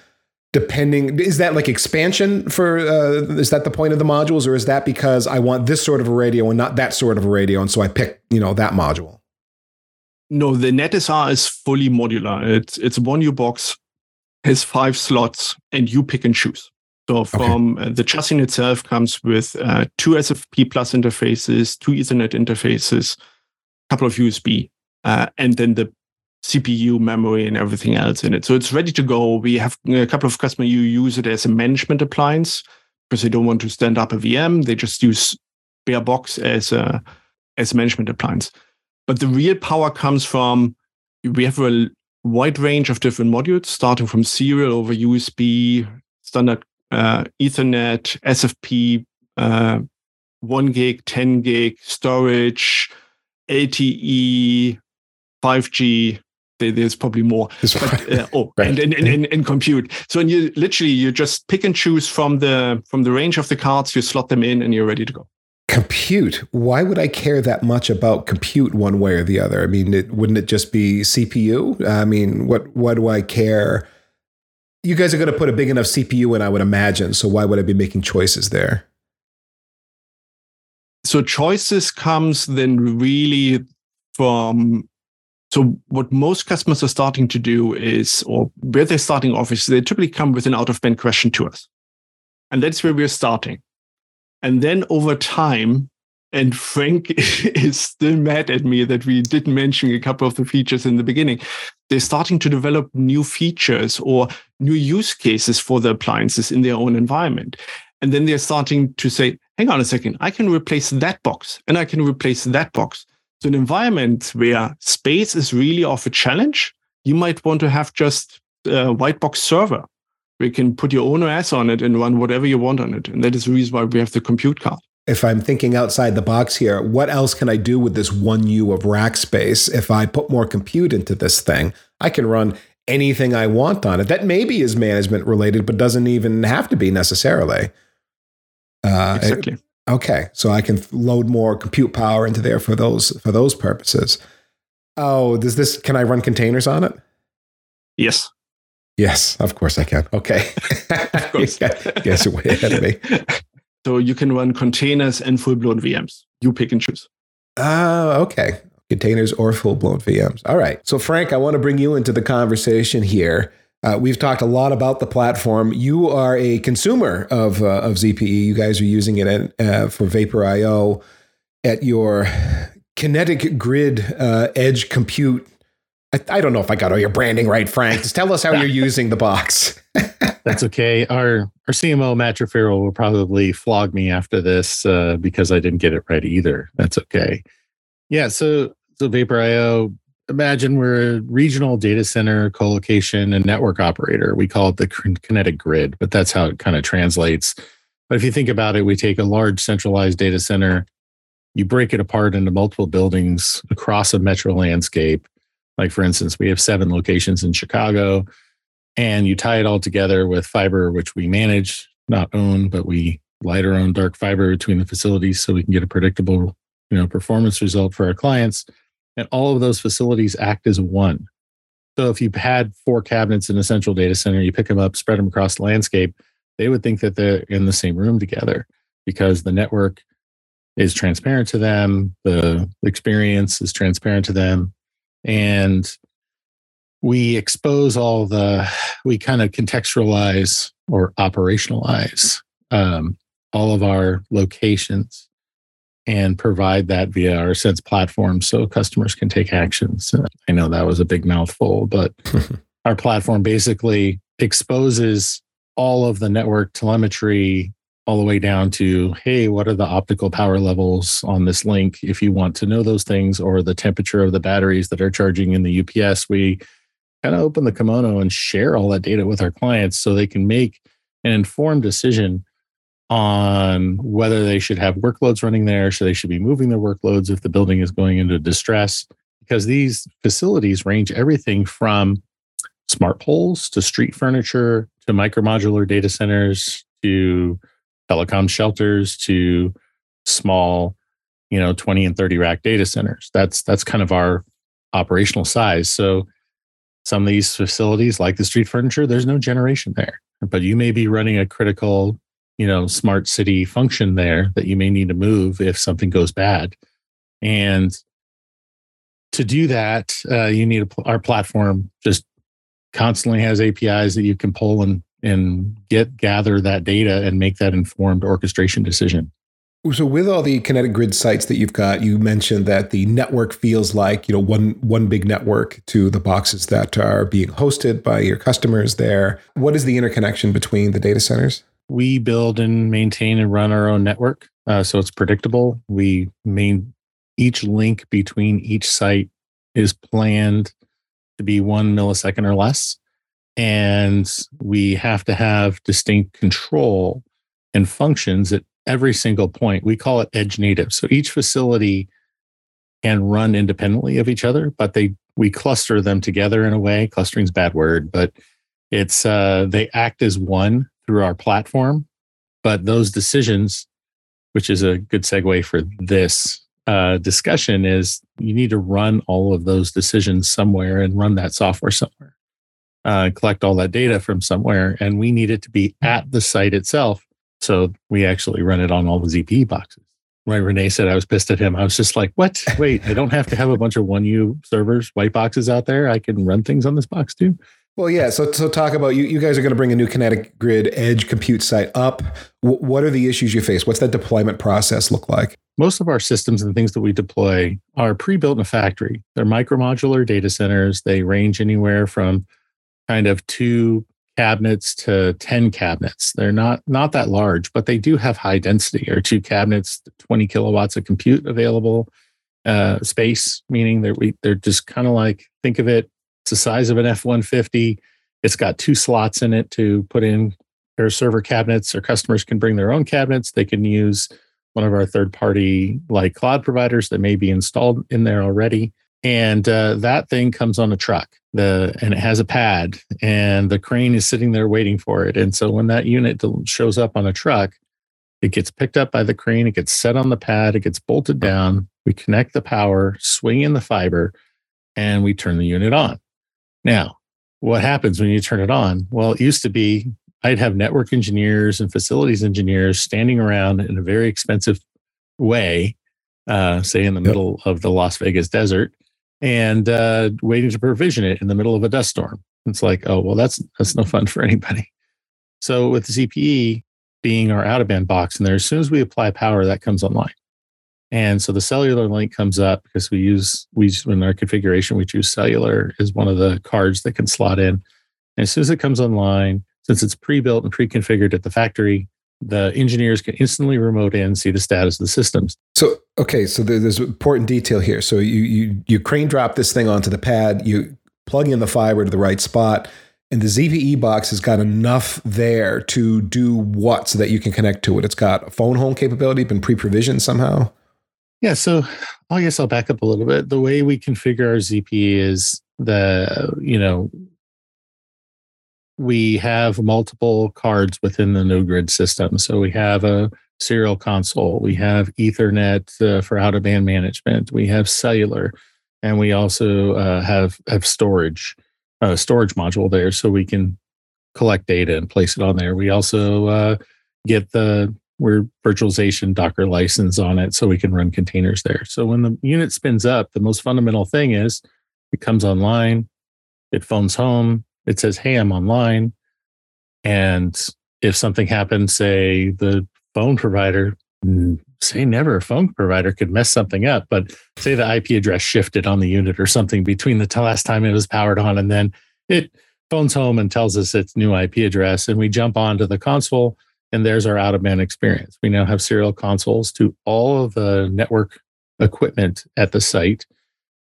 [0.52, 2.78] Depending, is that like expansion for?
[2.78, 5.84] Uh, is that the point of the modules, or is that because I want this
[5.84, 8.20] sort of a radio and not that sort of a radio, and so I pick,
[8.30, 9.18] you know, that module?
[10.28, 12.44] No, the NetSR is fully modular.
[12.48, 13.76] It's it's one U box,
[14.44, 16.70] has five slots, and you pick and choose.
[17.08, 17.86] So from okay.
[17.86, 23.22] uh, the chassis itself comes with uh, two SFP plus interfaces, two Ethernet interfaces, a
[23.90, 24.70] couple of USB,
[25.02, 25.92] uh, and then the
[26.44, 28.44] CPU, memory, and everything else in it.
[28.44, 29.36] So it's ready to go.
[29.36, 32.62] We have a couple of customers who use it as a management appliance
[33.08, 34.64] because they don't want to stand up a VM.
[34.64, 35.36] They just use
[35.86, 37.02] bare box as a
[37.56, 38.50] as a management appliance.
[39.06, 40.76] But the real power comes from
[41.24, 41.90] we have a
[42.22, 45.88] wide range of different modules, starting from serial over USB,
[46.22, 49.04] standard uh, Ethernet, SFP,
[49.36, 49.80] uh,
[50.40, 52.90] 1 gig, 10 gig storage,
[53.48, 54.78] LTE,
[55.42, 56.20] 5G.
[56.58, 57.48] There's probably more.
[57.62, 58.68] But, uh, oh, right.
[58.68, 59.90] and, and, and, and, compute.
[60.10, 63.48] So and you literally you just pick and choose from the from the range of
[63.48, 63.96] the cards.
[63.96, 65.26] You slot them in, and you're ready to go.
[65.70, 66.42] Compute.
[66.50, 69.62] Why would I care that much about compute one way or the other?
[69.62, 71.86] I mean, it, wouldn't it just be CPU?
[71.88, 73.88] I mean, what what do I care?
[74.82, 77.12] you guys are going to put a big enough CPU in, I would imagine.
[77.14, 78.86] So why would I be making choices there?
[81.04, 83.64] So choices comes then really
[84.14, 84.88] from
[85.52, 89.66] so what most customers are starting to do is, or where they're starting off is
[89.66, 91.66] they typically come with an out of band question to us.
[92.52, 93.60] And that's where we're starting.
[94.42, 95.90] And then over time,
[96.32, 100.44] and Frank is still mad at me that we didn't mention a couple of the
[100.44, 101.40] features in the beginning.
[101.88, 104.28] They're starting to develop new features or
[104.60, 107.56] new use cases for the appliances in their own environment.
[108.02, 111.60] And then they're starting to say, hang on a second, I can replace that box
[111.66, 113.06] and I can replace that box.
[113.42, 116.74] So, an environment where space is really of a challenge,
[117.04, 119.84] you might want to have just a white box server
[120.40, 122.94] where you can put your own OS on it and run whatever you want on
[122.94, 123.08] it.
[123.08, 126.14] And that is the reason why we have the compute card if I'm thinking outside
[126.14, 129.66] the box here, what else can I do with this one U of rack space?
[129.66, 134.00] If I put more compute into this thing, I can run anything I want on
[134.00, 134.04] it.
[134.04, 137.70] That maybe is management related, but doesn't even have to be necessarily.
[138.84, 139.54] Uh, exactly.
[139.54, 143.54] It, okay, so I can load more compute power into there for those for those
[143.54, 144.18] purposes.
[144.96, 145.76] Oh, does this?
[145.78, 146.92] Can I run containers on it?
[147.96, 148.30] Yes.
[148.96, 150.06] Yes, of course I can.
[150.12, 150.52] Okay.
[150.90, 151.58] of course.
[152.02, 152.96] Guess way ahead of me.
[153.86, 156.24] So you can run containers and full blown VMs.
[156.42, 157.08] You pick and choose.
[157.56, 158.60] Oh, okay.
[158.90, 160.42] Containers or full blown VMs.
[160.44, 160.86] All right.
[160.86, 163.52] So, Frank, I want to bring you into the conversation here.
[163.82, 165.72] Uh, we've talked a lot about the platform.
[165.72, 168.28] You are a consumer of, uh, of ZPE.
[168.28, 171.00] You guys are using it at, uh, for Vapor IO
[171.64, 172.28] at your
[172.96, 175.46] Kinetic Grid uh, Edge Compute.
[176.12, 178.02] I, I, don't know if I got all your branding right, Frank.
[178.02, 179.80] Just tell us how you're using the box.
[180.44, 181.06] That's okay.
[181.06, 185.78] Our our CMO Matt Trifiro will probably flog me after this uh, because I didn't
[185.78, 186.70] get it right either.
[186.74, 187.42] That's okay.
[188.08, 188.28] Yeah.
[188.28, 189.94] So so Vapor.io.
[190.28, 194.36] Imagine we're a regional data center, colocation, and network operator.
[194.36, 197.56] We call it the kinetic grid, but that's how it kind of translates.
[198.08, 200.86] But if you think about it, we take a large centralized data center,
[201.54, 205.26] you break it apart into multiple buildings across a metro landscape.
[205.78, 208.24] Like, for instance, we have seven locations in Chicago
[208.96, 213.20] and you tie it all together with fiber, which we manage, not own, but we
[213.42, 216.56] light our own dark fiber between the facilities so we can get a predictable,
[216.90, 218.66] you know, performance result for our clients.
[219.16, 221.26] And all of those facilities act as one.
[221.98, 224.96] So if you've had four cabinets in a central data center, you pick them up,
[224.96, 226.14] spread them across the landscape,
[226.58, 228.66] they would think that they're in the same room together
[229.06, 230.02] because the network
[230.76, 234.72] is transparent to them, the experience is transparent to them,
[235.24, 235.96] and
[237.02, 238.68] we expose all the
[239.04, 243.16] we kind of contextualize or operationalize um,
[243.52, 245.28] all of our locations
[246.06, 250.14] and provide that via our Synse platform so customers can take actions.
[250.48, 252.12] I know that was a big mouthful but
[252.84, 255.42] our platform basically exposes
[255.76, 257.72] all of the network telemetry
[258.10, 262.00] all the way down to hey what are the optical power levels on this link
[262.02, 265.12] if you want to know those things or the temperature of the batteries that are
[265.12, 266.58] charging in the ups we
[267.22, 270.26] kind of open the kimono and share all that data with our clients so they
[270.26, 270.80] can make
[271.22, 272.44] an informed decision
[273.10, 277.28] on whether they should have workloads running there, so they should be moving their workloads
[277.28, 279.06] if the building is going into distress.
[279.40, 282.22] Because these facilities range everything from
[282.88, 287.58] smart poles to street furniture to micromodular data centers to
[288.10, 289.72] telecom shelters to
[290.26, 290.96] small,
[291.50, 293.30] you know, 20 and 30 rack data centers.
[293.32, 294.44] That's that's kind of our
[294.92, 295.90] operational size.
[295.90, 296.26] So
[297.04, 300.90] some of these facilities, like the street furniture, there's no generation there, but you may
[300.90, 302.18] be running a critical,
[302.58, 306.32] you know, smart city function there that you may need to move if something goes
[306.32, 306.74] bad.
[307.40, 307.96] And
[309.32, 312.24] to do that, uh, you need a, our platform just
[312.92, 317.56] constantly has APIs that you can pull and and get gather that data and make
[317.56, 319.30] that informed orchestration decision.
[319.92, 323.54] So with all the kinetic grid sites that you've got, you mentioned that the network
[323.54, 328.02] feels like, you know, one one big network to the boxes that are being hosted
[328.02, 329.40] by your customers there.
[329.54, 331.64] What is the interconnection between the data centers?
[331.88, 334.50] We build and maintain and run our own network.
[334.66, 335.80] Uh, so it's predictable.
[335.88, 336.92] We main
[337.38, 339.30] each link between each site
[339.74, 340.74] is planned
[341.38, 342.98] to be one millisecond or less.
[343.56, 344.30] And
[344.62, 347.22] we have to have distinct control
[347.74, 349.84] and functions at every single point.
[349.84, 350.92] We call it edge native.
[350.92, 352.08] So each facility
[353.02, 357.08] can run independently of each other, but they we cluster them together in a way.
[357.08, 358.32] Clustering's a bad word, but
[358.90, 362.06] it's uh, they act as one through our platform.
[362.62, 363.86] But those decisions,
[364.52, 369.54] which is a good segue for this uh, discussion, is you need to run all
[369.54, 372.36] of those decisions somewhere and run that software somewhere.
[373.04, 376.40] Uh, collect all that data from somewhere, and we need it to be at the
[376.40, 377.26] site itself
[377.60, 380.02] so we actually run it on all the ZPE boxes.
[380.44, 382.64] When Rene said I was pissed at him, I was just like, what?
[382.78, 386.08] Wait, I don't have to have a bunch of 1U servers, white boxes out there.
[386.08, 387.58] I can run things on this box too.
[387.96, 388.30] Well, yeah.
[388.30, 389.24] So, so talk about you.
[389.24, 392.22] You guys are going to bring a new Kinetic Grid Edge compute site up.
[392.62, 393.86] W- what are the issues you face?
[393.86, 395.58] What's that deployment process look like?
[395.76, 399.22] Most of our systems and things that we deploy are pre-built in a factory.
[399.34, 401.02] They're micromodular data centers.
[401.02, 402.46] They range anywhere from
[403.10, 406.32] kind of two cabinets to 10 cabinets.
[406.34, 410.46] They're not not that large, but they do have high density or two cabinets, 20
[410.46, 412.08] kilowatts of compute available
[412.64, 416.08] uh, space, meaning they're, we, they're just kind of like, think of it,
[416.42, 417.98] it's the size of an F-150.
[418.44, 420.54] It's got two slots in it to put in
[420.96, 421.92] their server cabinets.
[421.96, 423.50] Or customers can bring their own cabinets.
[423.50, 424.28] They can use
[424.74, 428.92] one of our third party like cloud providers that may be installed in there already
[429.22, 433.70] and uh, that thing comes on a truck the and it has a pad and
[433.70, 435.36] the crane is sitting there waiting for it.
[435.36, 437.74] And so when that unit shows up on a truck
[438.40, 441.00] it gets picked up by the crane it gets set on the pad it gets
[441.00, 444.32] bolted down we connect the power swing in the fiber
[444.96, 446.18] and we turn the unit on.
[446.84, 447.16] Now
[447.58, 449.06] what happens when you turn it on?
[449.10, 450.10] Well it used to be
[450.44, 454.80] i'd have network engineers and facilities engineers standing around in a very expensive
[455.36, 455.96] way
[456.46, 458.92] uh, say in the middle of the las vegas desert
[459.40, 462.42] and uh, waiting to provision it in the middle of a dust storm.
[462.66, 464.90] It's like, oh well, that's that's no fun for anybody.
[465.60, 466.82] So with the ZPE
[467.22, 469.82] being our out of band box, and there as soon as we apply power, that
[469.82, 470.32] comes online.
[471.12, 475.04] And so the cellular link comes up because we use we in our configuration we
[475.04, 477.82] choose cellular is one of the cards that can slot in.
[478.36, 482.08] And as soon as it comes online, since it's pre-built and pre-configured at the factory,
[482.40, 485.56] the engineers can instantly remote in, see the status of the systems.
[485.74, 488.00] So okay, so there's important detail here.
[488.00, 491.66] So you you you crane drop this thing onto the pad, you plug in the
[491.66, 492.88] fiber to the right spot,
[493.30, 497.52] and the ZPE box has got enough there to do what so that you can
[497.52, 498.04] connect to it.
[498.04, 500.70] It's got a phone home capability, been pre-provisioned somehow.
[501.40, 501.84] Yeah, so
[502.28, 503.48] I guess I'll back up a little bit.
[503.48, 507.10] The way we configure our ZPE is the you know
[509.00, 512.36] we have multiple cards within the Nodegrid system.
[512.36, 517.50] So we have a serial console, we have Ethernet uh, for out of band management,
[517.50, 518.52] we have cellular,
[519.02, 521.56] and we also uh, have have storage,
[522.02, 523.78] uh, storage module there, so we can
[524.34, 525.74] collect data and place it on there.
[525.74, 526.76] We also uh,
[527.26, 531.86] get the we're virtualization Docker license on it, so we can run containers there.
[531.86, 534.60] So when the unit spins up, the most fundamental thing is
[535.10, 536.10] it comes online,
[536.70, 539.12] it phones home, it says, Hey, I'm online.
[540.04, 540.58] And
[541.02, 543.96] if something happens, say the phone provider,
[544.80, 548.86] say never, a phone provider could mess something up, but say the IP address shifted
[548.86, 551.92] on the unit or something between the last time it was powered on and then
[552.28, 552.50] it
[552.90, 555.08] phones home and tells us its new IP address.
[555.08, 556.56] And we jump onto the console
[556.92, 558.36] and there's our out of band experience.
[558.42, 561.40] We now have serial consoles to all of the network
[561.78, 563.26] equipment at the site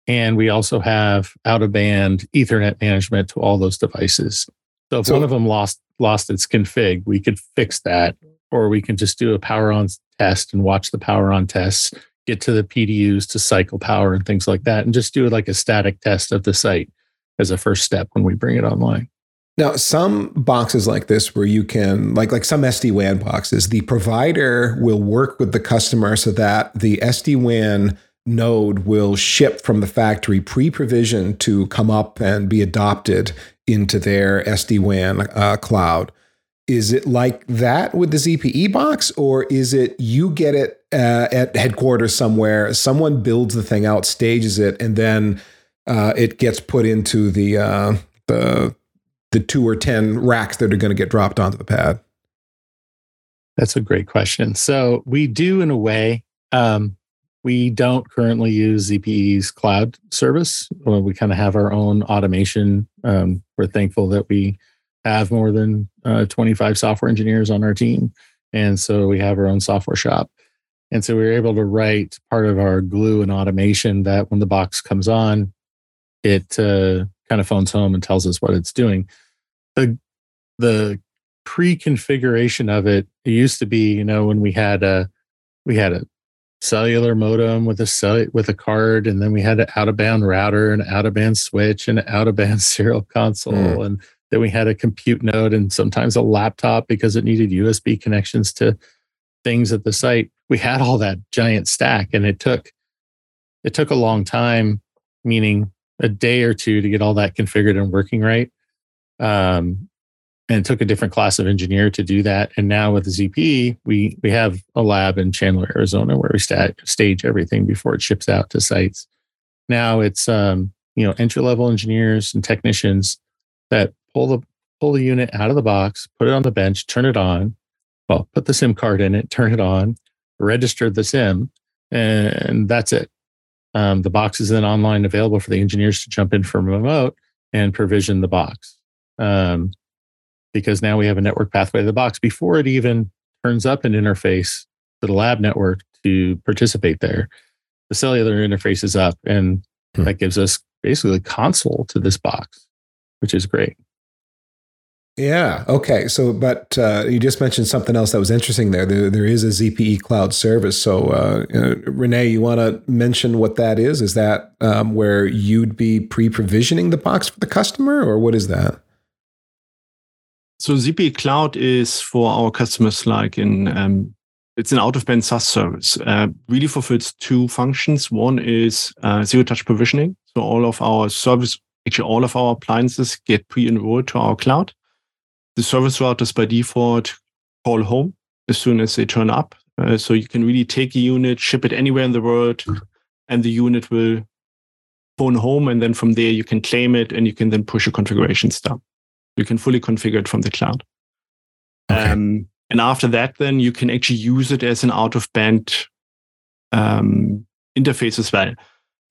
[0.06, 4.48] and we also have out of band Ethernet management to all those devices.
[4.90, 8.16] So if so, one of them lost lost its config, we could fix that,
[8.50, 9.88] or we can just do a power on
[10.18, 11.92] test and watch the power on tests,
[12.26, 15.48] get to the PDUs to cycle power and things like that, and just do like
[15.48, 16.90] a static test of the site
[17.38, 19.08] as a first step when we bring it online.
[19.56, 23.82] Now, some boxes like this where you can, like like some SD WAN boxes, the
[23.82, 29.80] provider will work with the customer so that the SD WAN node will ship from
[29.80, 33.32] the factory pre-provisioned to come up and be adopted
[33.66, 36.10] into their SD-WAN uh, cloud.
[36.66, 41.28] Is it like that with the ZPE box, or is it you get it uh,
[41.30, 45.42] at headquarters somewhere, someone builds the thing out, stages it, and then
[45.86, 47.96] uh, it gets put into the uh,
[48.28, 48.74] the
[49.32, 52.00] the two or ten racks that are going to get dropped onto the pad?
[53.58, 54.54] That's a great question.
[54.54, 56.96] So we do, in a way, um,
[57.44, 60.68] we don't currently use ZPE's cloud service.
[60.84, 62.88] We kind of have our own automation.
[63.04, 64.58] Um, we're thankful that we
[65.04, 68.12] have more than uh, 25 software engineers on our team.
[68.54, 70.30] And so we have our own software shop.
[70.90, 74.40] And so we were able to write part of our glue and automation that when
[74.40, 75.52] the box comes on,
[76.22, 79.06] it uh, kind of phones home and tells us what it's doing.
[79.76, 79.98] The,
[80.58, 80.98] the
[81.44, 85.10] pre-configuration of it, it used to be, you know, when we had a,
[85.66, 86.06] we had a
[86.64, 89.96] cellular modem with a cell, with a card, and then we had an out of
[89.96, 93.86] band router, and out of band switch, and an out of band serial console, mm.
[93.86, 98.00] and then we had a compute node, and sometimes a laptop because it needed USB
[98.00, 98.76] connections to
[99.44, 100.30] things at the site.
[100.48, 102.72] We had all that giant stack, and it took
[103.62, 104.80] it took a long time,
[105.24, 108.50] meaning a day or two to get all that configured and working right.
[109.20, 109.88] Um,
[110.48, 112.52] and took a different class of engineer to do that.
[112.56, 116.38] And now with the ZP, we we have a lab in Chandler, Arizona, where we
[116.38, 119.06] sta- stage everything before it ships out to sites.
[119.68, 123.18] Now it's um, you know entry level engineers and technicians
[123.70, 124.40] that pull the
[124.80, 127.56] pull the unit out of the box, put it on the bench, turn it on,
[128.08, 129.96] well, put the SIM card in it, turn it on,
[130.38, 131.50] register the SIM,
[131.90, 133.10] and that's it.
[133.74, 137.16] Um, the box is then online available for the engineers to jump in from remote
[137.52, 138.78] and provision the box.
[139.18, 139.72] Um,
[140.54, 143.10] because now we have a network pathway to the box before it even
[143.44, 144.64] turns up an interface
[145.02, 147.28] to the lab network to participate there.
[147.90, 149.62] The cellular interface is up, and
[149.94, 150.04] hmm.
[150.04, 152.66] that gives us basically a console to this box,
[153.20, 153.76] which is great.
[155.16, 155.64] Yeah.
[155.68, 156.08] Okay.
[156.08, 158.84] So, but uh, you just mentioned something else that was interesting there.
[158.84, 160.80] There, there is a ZPE cloud service.
[160.80, 164.02] So, uh, uh, Renee, you want to mention what that is?
[164.02, 168.34] Is that um, where you'd be pre provisioning the box for the customer, or what
[168.34, 168.80] is that?
[170.64, 174.14] So ZPE Cloud is for our customers like in um,
[174.56, 175.98] it's an out-of-band SaaS service.
[176.00, 178.10] Uh, really fulfills two functions.
[178.10, 180.16] One is uh, zero-touch provisioning.
[180.34, 184.72] So all of our service, actually all of our appliances get pre-enrolled to our cloud.
[185.56, 187.14] The service routers by default
[187.66, 188.14] call home
[188.48, 189.54] as soon as they turn up.
[189.76, 192.64] Uh, so you can really take a unit, ship it anywhere in the world,
[193.28, 194.22] and the unit will
[195.18, 195.68] phone home.
[195.68, 198.50] And then from there, you can claim it and you can then push a configuration
[198.50, 198.80] stub.
[199.36, 200.84] You can fully configure it from the cloud.
[201.90, 202.10] Okay.
[202.10, 205.86] Um, and after that, then you can actually use it as an out of band
[206.72, 208.54] um, interface as well.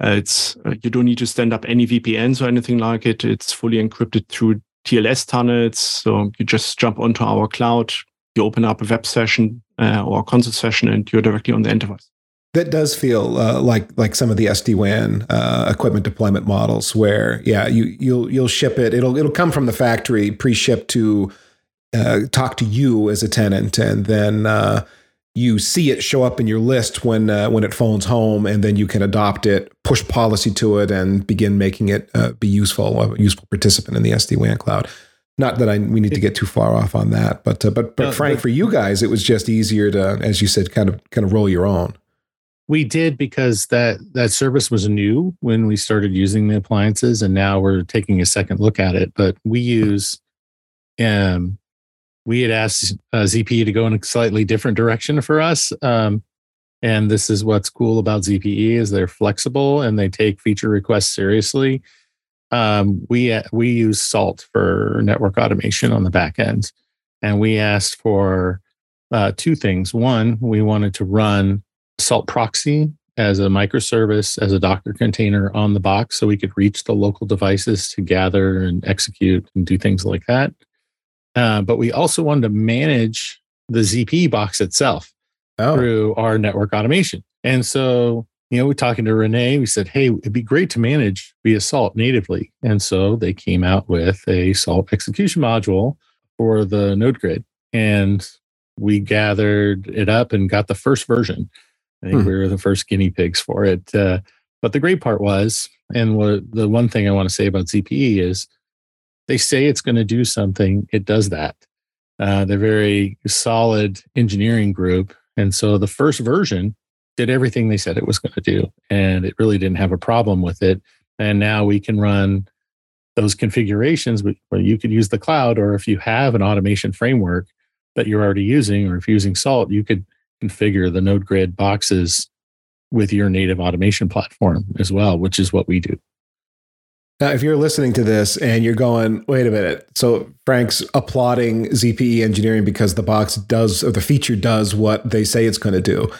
[0.03, 3.23] Uh, it's uh, you don't need to stand up any VPNs or anything like it.
[3.23, 5.79] It's fully encrypted through TLS tunnels.
[5.79, 7.93] So you just jump onto our cloud,
[8.35, 11.61] you open up a web session uh, or a console session, and you're directly on
[11.61, 12.09] the enterprise.
[12.53, 16.95] That does feel uh, like like some of the SD WAN uh, equipment deployment models,
[16.95, 18.93] where yeah, you you'll you'll ship it.
[18.93, 21.31] It'll it'll come from the factory pre-shipped to
[21.93, 24.85] uh, talk to you as a tenant, and then uh,
[25.35, 28.63] you see it show up in your list when uh, when it phones home, and
[28.63, 32.47] then you can adopt it, push policy to it, and begin making it uh, be
[32.47, 34.87] useful, a useful participant in the SD WAN cloud.
[35.39, 37.95] Not that I we need to get too far off on that, but uh, but
[37.95, 41.01] but Frank, for you guys, it was just easier to, as you said, kind of
[41.09, 41.95] kind of roll your own.
[42.67, 47.33] We did because that that service was new when we started using the appliances, and
[47.33, 49.13] now we're taking a second look at it.
[49.15, 50.19] But we use
[50.99, 51.57] um,
[52.25, 55.73] we had asked uh, ZPE to go in a slightly different direction for us.
[55.81, 56.23] Um,
[56.81, 61.13] and this is what's cool about ZPE is they're flexible and they take feature requests
[61.13, 61.81] seriously.
[62.51, 66.71] Um, we we use Salt for network automation on the back end,
[67.21, 68.61] and we asked for
[69.11, 69.93] uh, two things.
[69.93, 71.63] One, we wanted to run
[71.99, 76.51] Salt Proxy as a microservice as a Docker container on the box, so we could
[76.55, 80.53] reach the local devices to gather and execute and do things like that.
[81.35, 85.13] Uh, but we also wanted to manage the ZP box itself
[85.59, 85.75] oh.
[85.75, 87.23] through our network automation.
[87.43, 89.57] And so, you know, we're talking to Renee.
[89.57, 92.51] We said, hey, it'd be great to manage via Salt natively.
[92.61, 95.97] And so they came out with a Salt execution module
[96.37, 97.43] for the Nodegrid.
[97.71, 98.27] And
[98.79, 101.49] we gathered it up and got the first version.
[102.03, 102.27] I think hmm.
[102.27, 103.93] we were the first guinea pigs for it.
[103.95, 104.19] Uh,
[104.61, 107.65] but the great part was, and what the one thing I want to say about
[107.65, 108.47] ZPE is
[109.27, 111.55] they say it's going to do something, it does that.
[112.19, 115.13] Uh, they're very solid engineering group.
[115.37, 116.75] And so the first version
[117.17, 118.71] did everything they said it was going to do.
[118.89, 120.81] And it really didn't have a problem with it.
[121.19, 122.47] And now we can run
[123.15, 127.47] those configurations where you could use the cloud, or if you have an automation framework
[127.95, 130.03] that you're already using, or if you're using Salt, you could
[130.43, 132.29] configure the Nodegrid boxes
[132.91, 135.97] with your native automation platform as well, which is what we do.
[137.19, 141.67] Now, if you're listening to this and you're going, wait a minute, so Frank's applauding
[141.67, 145.73] ZPE engineering because the box does, or the feature does what they say it's going
[145.73, 146.11] to do.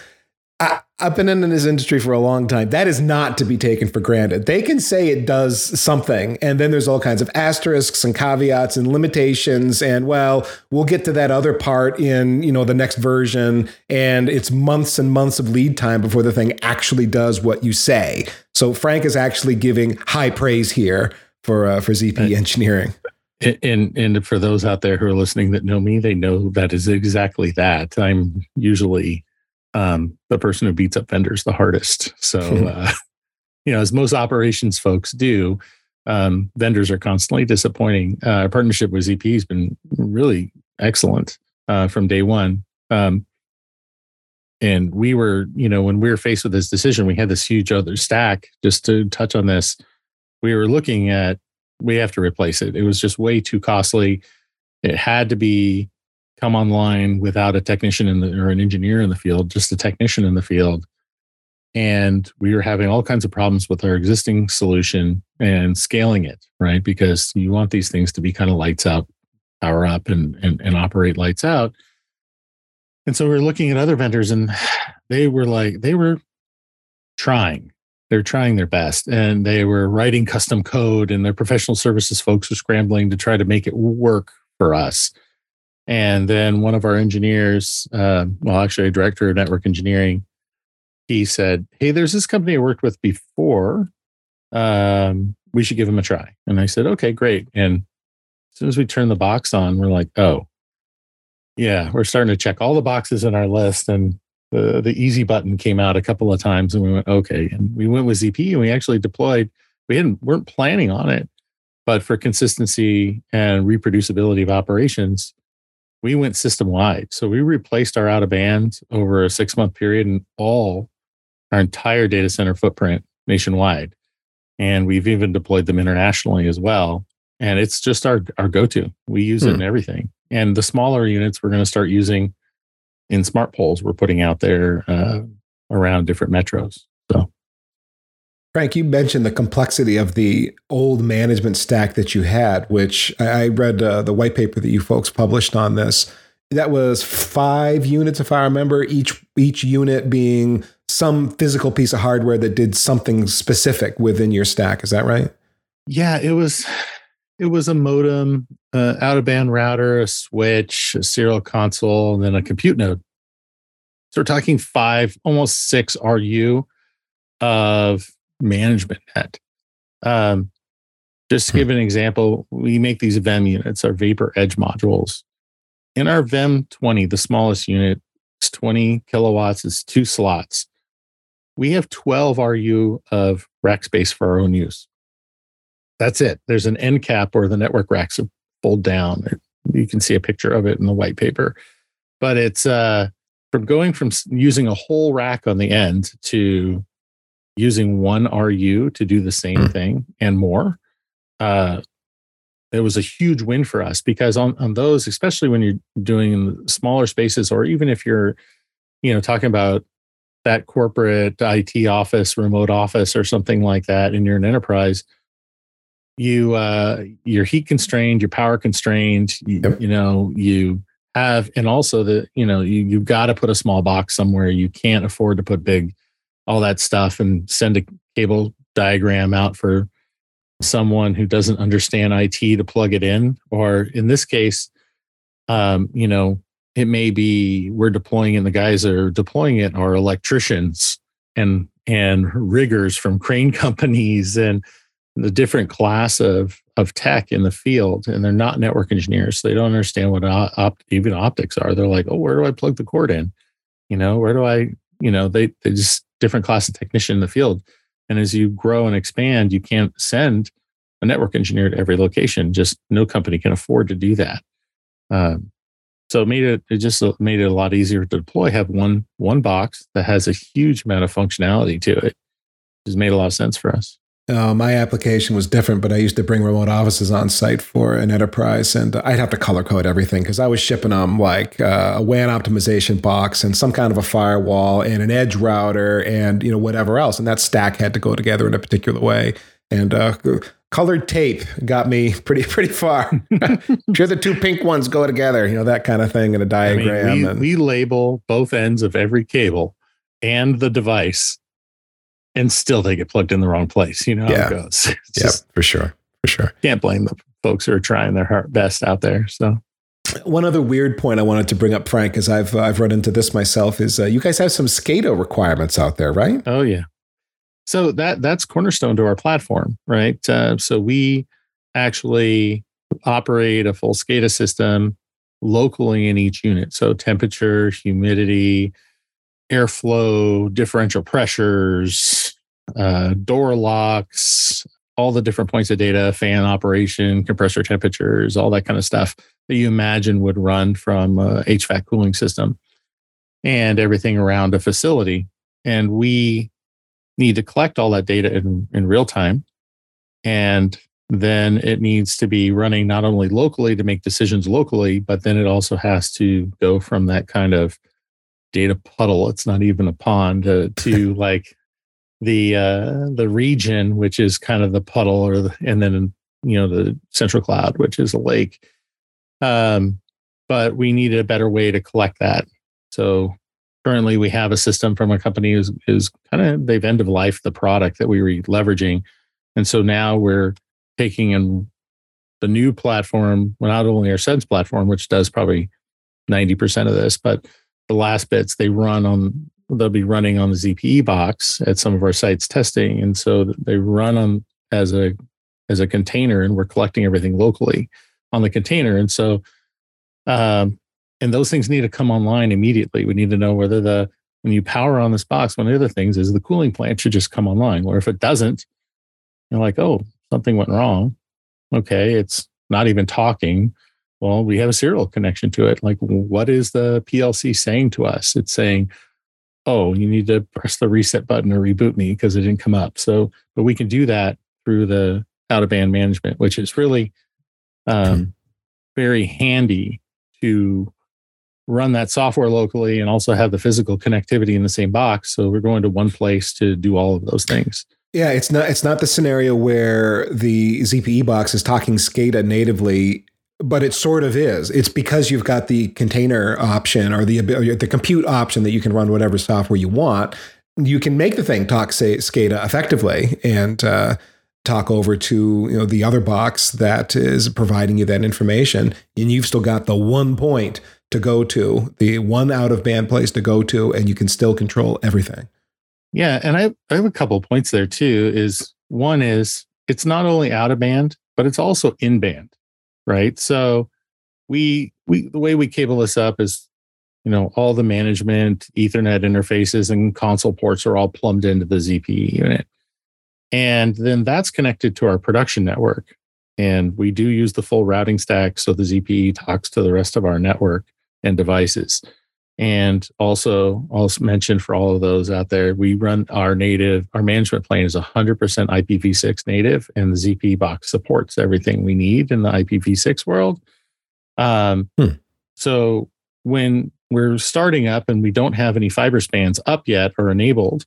[1.00, 2.70] I, have been in this industry for a long time.
[2.70, 4.46] That is not to be taken for granted.
[4.46, 8.78] They can say it does something, and then there's all kinds of asterisks and caveats
[8.78, 9.82] and limitations.
[9.82, 14.30] And well, we'll get to that other part in you know the next version, and
[14.30, 18.26] it's months and months of lead time before the thing actually does what you say.
[18.54, 21.12] So Frank is actually giving high praise here
[21.44, 22.94] for uh, for ZP engineering.
[23.62, 26.72] And and for those out there who are listening that know me, they know that
[26.72, 27.98] is exactly that.
[27.98, 29.26] I'm usually
[29.74, 32.14] um, the person who beats up vendors the hardest.
[32.24, 32.92] So, uh,
[33.66, 35.60] you know, as most operations folks do,
[36.06, 38.20] um, vendors are constantly disappointing.
[38.26, 42.64] Uh, our partnership with ZP has been really excellent uh, from day one.
[42.90, 43.26] Um,
[44.62, 47.46] and we were, you know, when we were faced with this decision, we had this
[47.46, 48.48] huge other stack.
[48.64, 49.78] Just to touch on this,
[50.42, 51.40] we were looking at
[51.82, 52.76] we have to replace it.
[52.76, 54.22] It was just way too costly.
[54.84, 55.90] It had to be
[56.44, 59.78] come online without a technician in the, or an engineer in the field, just a
[59.78, 60.86] technician in the field.
[61.74, 66.46] And we were having all kinds of problems with our existing solution and scaling it,
[66.60, 66.84] right?
[66.84, 69.08] Because you want these things to be kind of lights out,
[69.62, 71.72] power up, and, and, and operate lights out.
[73.06, 74.52] And so we are looking at other vendors and
[75.08, 76.20] they were like, they were
[77.16, 77.72] trying.
[78.10, 82.50] They're trying their best and they were writing custom code, and their professional services folks
[82.50, 85.14] were scrambling to try to make it work for us.
[85.88, 90.26] And then one of our engineers, uh, well, actually, a director of network engineering,
[91.08, 93.90] he said, Hey, there's this company I worked with before.
[94.52, 96.36] Um, we should give them a try.
[96.48, 97.50] And I said, Okay, great.
[97.54, 97.84] And
[98.54, 100.48] as soon as we turn the box on, we're like, Oh,
[101.58, 103.90] yeah, we're starting to check all the boxes in our list.
[103.90, 104.20] And
[104.52, 107.50] the, the easy button came out a couple of times and we went, Okay.
[107.52, 109.52] And we went with ZP and we actually deployed,
[109.90, 111.28] we hadn't, weren't planning on it,
[111.86, 115.34] but for consistency and reproducibility of operations,
[116.04, 117.08] we went system wide.
[117.12, 120.90] So we replaced our out of band over a six month period and all
[121.52, 123.96] our entire data center footprint nationwide.
[124.60, 127.06] And we've even deployed them internationally as well.
[127.40, 128.94] And it's just our, our go to.
[129.08, 129.50] We use hmm.
[129.50, 130.12] it in everything.
[130.30, 132.34] And the smaller units we're going to start using
[133.10, 135.22] in smart poles we're putting out there uh,
[135.72, 136.82] around different metros.
[137.12, 137.32] So
[138.54, 143.48] Frank, you mentioned the complexity of the old management stack that you had, which I
[143.48, 146.14] read uh, the white paper that you folks published on this.
[146.52, 152.02] That was five units, if I remember, each each unit being some physical piece of
[152.02, 154.84] hardware that did something specific within your stack.
[154.84, 155.34] Is that right?
[155.88, 156.66] Yeah, it was.
[157.40, 162.24] it was a modem, uh, out of band router, a switch, a serial console, and
[162.24, 163.02] then a compute node.
[164.12, 166.68] So we're talking five, almost six RU
[167.42, 168.13] of
[168.44, 169.40] management net.
[170.04, 170.52] Um,
[171.30, 175.24] just to give an example, we make these VEM units, our vapor edge modules.
[175.96, 178.02] In our VEM 20, the smallest unit,
[178.40, 180.68] it's 20 kilowatts, it's two slots.
[181.56, 184.88] We have 12 RU of rack space for our own use.
[186.00, 186.42] That's it.
[186.48, 188.28] There's an end cap where the network racks are
[188.62, 189.26] fold down.
[189.72, 191.56] You can see a picture of it in the white paper.
[192.20, 193.10] But it's uh,
[193.52, 196.84] from going from using a whole rack on the end to
[197.56, 199.72] using one RU to do the same mm.
[199.72, 200.80] thing and more.
[201.40, 201.82] Uh,
[202.72, 206.68] it was a huge win for us because on, on those, especially when you're doing
[206.68, 208.36] smaller spaces, or even if you're,
[209.04, 209.86] you know, talking about
[210.44, 215.04] that corporate IT office, remote office, or something like that, and you're an enterprise,
[216.18, 219.40] you uh, you're heat constrained, you're power constrained.
[219.42, 219.82] You, yep.
[219.82, 220.84] you know, you
[221.16, 224.50] have, and also the you know you you've got to put a small box somewhere.
[224.50, 225.94] You can't afford to put big,
[226.48, 227.86] all that stuff, and send a
[228.16, 229.88] cable diagram out for
[230.62, 233.38] someone who doesn't understand IT to plug it in.
[233.52, 234.70] Or in this case,
[235.48, 236.42] um, you know,
[236.76, 241.00] it may be we're deploying and the guys that are deploying it are electricians
[241.36, 244.64] and and riggers from crane companies and
[245.16, 248.08] the different class of of tech in the field.
[248.08, 249.40] And they're not network engineers.
[249.40, 251.76] So they don't understand what op- even optics are.
[251.76, 253.32] They're like oh where do i plug the cord in?
[253.90, 254.70] You know where do i
[255.02, 257.62] you know they they just different class of technician in the field.
[258.10, 260.50] And as you grow and expand you can't send
[261.02, 262.54] a network engineer to every location.
[262.54, 264.42] Just no company can afford to do that.
[265.12, 265.52] Um,
[266.10, 269.06] so it made it it just made it a lot easier to deploy have one
[269.18, 272.16] one box that has a huge amount of functionality to it.
[272.86, 273.98] Just made a lot of sense for us
[274.30, 277.96] uh, my application was different, but I used to bring remote offices on site for
[277.96, 281.60] an enterprise, and I'd have to color code everything because I was shipping them like
[281.60, 286.04] uh, a WAN optimization box and some kind of a firewall and an edge router
[286.04, 289.02] and you know whatever else, and that stack had to go together in a particular
[289.02, 289.34] way.
[289.70, 290.16] And uh,
[290.72, 293.10] colored tape got me pretty pretty far.
[293.94, 296.46] sure, the two pink ones go together, you know that kind of thing in a
[296.46, 297.08] diagram.
[297.08, 299.76] I mean, we, and, we label both ends of every cable
[300.22, 301.40] and the device
[302.36, 304.08] and still they get plugged in the wrong place.
[304.08, 304.44] You know yeah.
[304.44, 304.96] how it goes.
[305.18, 305.94] yeah, for sure.
[306.22, 306.54] For sure.
[306.62, 309.28] Can't blame the folks who are trying their best out there.
[309.28, 309.62] So
[310.24, 313.12] one other weird point I wanted to bring up, Frank, is I've I've run into
[313.12, 313.82] this myself.
[313.82, 316.42] Is uh, you guys have some SCADA requirements out there, right?
[316.46, 316.84] Oh yeah.
[317.66, 320.28] So that that's cornerstone to our platform, right?
[320.30, 321.26] Uh, so we
[321.76, 322.64] actually
[323.06, 324.98] operate a full SCADA system
[325.42, 326.74] locally in each unit.
[326.74, 328.74] So temperature, humidity,
[329.52, 332.23] airflow, differential pressures,
[332.76, 334.66] uh, door locks,
[334.98, 339.16] all the different points of data, fan operation, compressor temperatures, all that kind of stuff
[339.48, 342.58] that you imagine would run from a HVAC cooling system
[343.44, 345.28] and everything around a facility.
[345.66, 346.52] And we
[347.18, 349.44] need to collect all that data in, in real time.
[350.24, 350.78] And
[351.10, 355.38] then it needs to be running not only locally to make decisions locally, but then
[355.38, 357.78] it also has to go from that kind of
[358.52, 359.30] data puddle.
[359.30, 361.56] It's not even a pond uh, to like
[362.24, 366.14] the uh, the region, which is kind of the puddle, or the, and then
[366.44, 368.68] you know the central cloud, which is a lake.
[369.42, 370.00] Um,
[370.48, 372.46] but we needed a better way to collect that.
[372.92, 373.36] So
[373.86, 377.08] currently, we have a system from a company who's is kind of they've end of
[377.08, 379.04] life the product that we were leveraging,
[379.56, 380.56] and so now we're
[380.98, 381.70] taking in
[382.42, 385.70] the new platform, well, not only our Synse platform, which does probably
[386.28, 387.46] ninety percent of this, but
[387.88, 391.94] the last bits they run on they'll be running on the ZPE box at some
[391.94, 395.14] of our sites testing, and so they run on as a
[395.70, 397.90] as a container, and we're collecting everything locally
[398.32, 399.42] on the container, and so
[400.28, 400.80] um,
[401.22, 403.06] and those things need to come online immediately.
[403.06, 404.10] We need to know whether the
[404.42, 407.00] when you power on this box, one of the other things is the cooling plant
[407.00, 407.86] should just come online.
[407.86, 408.66] Or if it doesn't,
[409.50, 410.02] you're like, oh,
[410.32, 411.16] something went wrong.
[411.74, 413.74] Okay, it's not even talking
[414.24, 415.84] well, we have a serial connection to it.
[415.84, 418.38] Like, what is the PLC saying to us?
[418.38, 418.90] It's saying,
[419.66, 422.76] oh, you need to press the reset button or reboot me because it didn't come
[422.76, 422.98] up.
[422.98, 427.14] So, but we can do that through the out of band management, which is really
[427.88, 428.24] um, hmm.
[428.96, 430.02] very handy
[430.42, 430.92] to
[431.68, 435.34] run that software locally and also have the physical connectivity in the same box.
[435.34, 437.86] So we're going to one place to do all of those things.
[438.12, 443.26] Yeah, it's not it's not the scenario where the ZPE box is talking SCADA natively
[443.60, 444.70] but it sort of is.
[444.72, 448.94] It's because you've got the container option or the the compute option that you can
[448.94, 450.36] run whatever software you want.
[450.78, 454.16] You can make the thing talk say SCADA effectively, and uh,
[454.66, 459.32] talk over to you know the other box that is providing you that information and
[459.32, 460.80] you've still got the one point
[461.12, 464.28] to go to the one out of band place to go to and you can
[464.28, 465.48] still control everything
[466.14, 470.26] yeah and i, I have a couple points there too is one is it's not
[470.26, 472.56] only out of band but it's also in band
[473.06, 473.90] right so
[474.48, 476.68] we we the way we cable this up is
[477.24, 481.78] you know all the management ethernet interfaces and console ports are all plumbed into the
[481.78, 482.68] zpe unit
[483.54, 486.18] and then that's connected to our production network.
[486.58, 490.18] And we do use the full routing stack so the ZPE talks to the rest
[490.18, 490.86] of our network
[491.22, 492.02] and devices.
[492.60, 497.24] And also, I'll mention for all of those out there, we run our native, our
[497.24, 502.44] management plane is 100% IPv6 native, and the ZPE box supports everything we need in
[502.44, 503.60] the IPv6 world.
[504.38, 505.14] Um, hmm.
[505.56, 506.10] So
[506.44, 510.86] when we're starting up and we don't have any fiber spans up yet or enabled,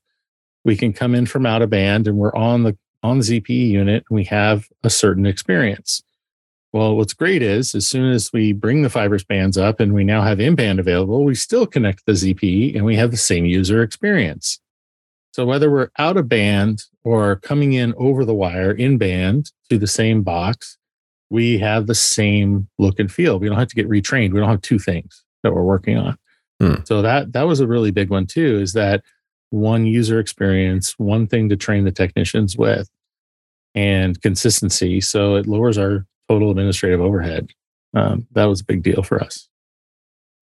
[0.65, 3.69] we can come in from out of band and we're on the on the ZPE
[3.69, 6.03] unit and we have a certain experience.
[6.77, 10.05] Well, what's great is as soon as we bring the fiber spans up and we
[10.05, 13.47] now have in band available, we still connect the ZPE and we have the same
[13.47, 14.61] user experience.
[15.33, 19.79] So whether we're out of band or coming in over the wire in band to
[19.79, 20.77] the same box,
[21.31, 23.39] we have the same look and feel.
[23.39, 24.35] We don't have to get retrained.
[24.35, 26.19] We don't have two things that we're working on.
[26.61, 26.75] Hmm.
[26.85, 28.59] So that that was a really big one too.
[28.61, 29.03] Is that
[29.49, 32.91] one user experience, one thing to train the technicians with,
[33.75, 35.01] and consistency.
[35.01, 37.51] So it lowers our total administrative overhead.
[37.95, 39.49] Um, that was a big deal for us.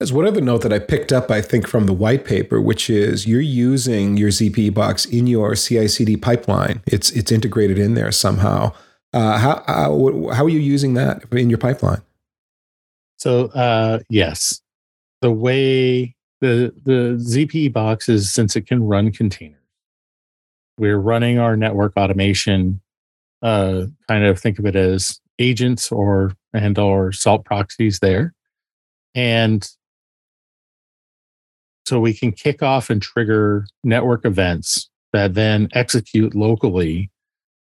[0.00, 2.90] There's one other note that I picked up, I think, from the white paper, which
[2.90, 6.82] is you're using your ZPE box in your CI/CD pipeline.
[6.86, 8.72] It's it's integrated in there somehow.
[9.12, 12.02] Uh, how, how how are you using that in your pipeline?
[13.18, 14.60] So uh, yes,
[15.22, 19.60] the way the the ZPE box is since it can run containers.
[20.76, 22.80] We're running our network automation.
[23.40, 28.34] Uh, kind of think of it as agents or and or salt proxies there,
[29.14, 29.68] and
[31.86, 37.10] so we can kick off and trigger network events that then execute locally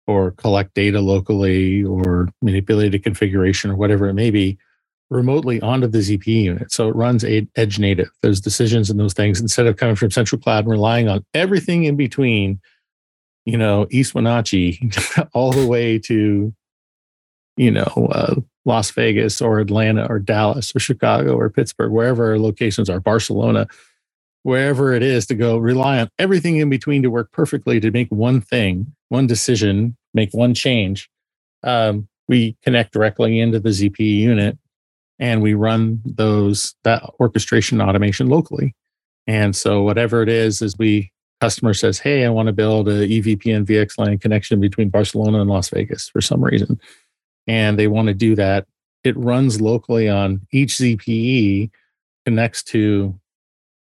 [0.08, 4.58] or collect data locally or manipulate a configuration or whatever it may be
[5.10, 6.72] remotely onto the ZPE unit.
[6.72, 8.10] So it runs edge native.
[8.22, 11.84] Those decisions and those things instead of coming from central cloud and relying on everything
[11.84, 12.60] in between,
[13.46, 14.90] you know, East Wenatchee
[15.34, 16.54] all the way to,
[17.58, 18.36] you know, uh,
[18.66, 23.68] Las Vegas or Atlanta or Dallas or Chicago or Pittsburgh, wherever our locations are, Barcelona,
[24.44, 28.10] wherever it is to go rely on everything in between to work perfectly to make
[28.10, 31.10] one thing, one decision, make one change.
[31.64, 34.58] Um, we connect directly into the ZPE unit
[35.20, 38.76] and we run those that orchestration automation locally.
[39.28, 43.06] And so whatever it is, as we customer says, "Hey, I want to build a
[43.06, 46.80] EVPN VXLAN connection between Barcelona and Las Vegas for some reason,"
[47.48, 48.68] and they want to do that,
[49.04, 51.70] it runs locally on each ZPE,
[52.26, 53.20] connects to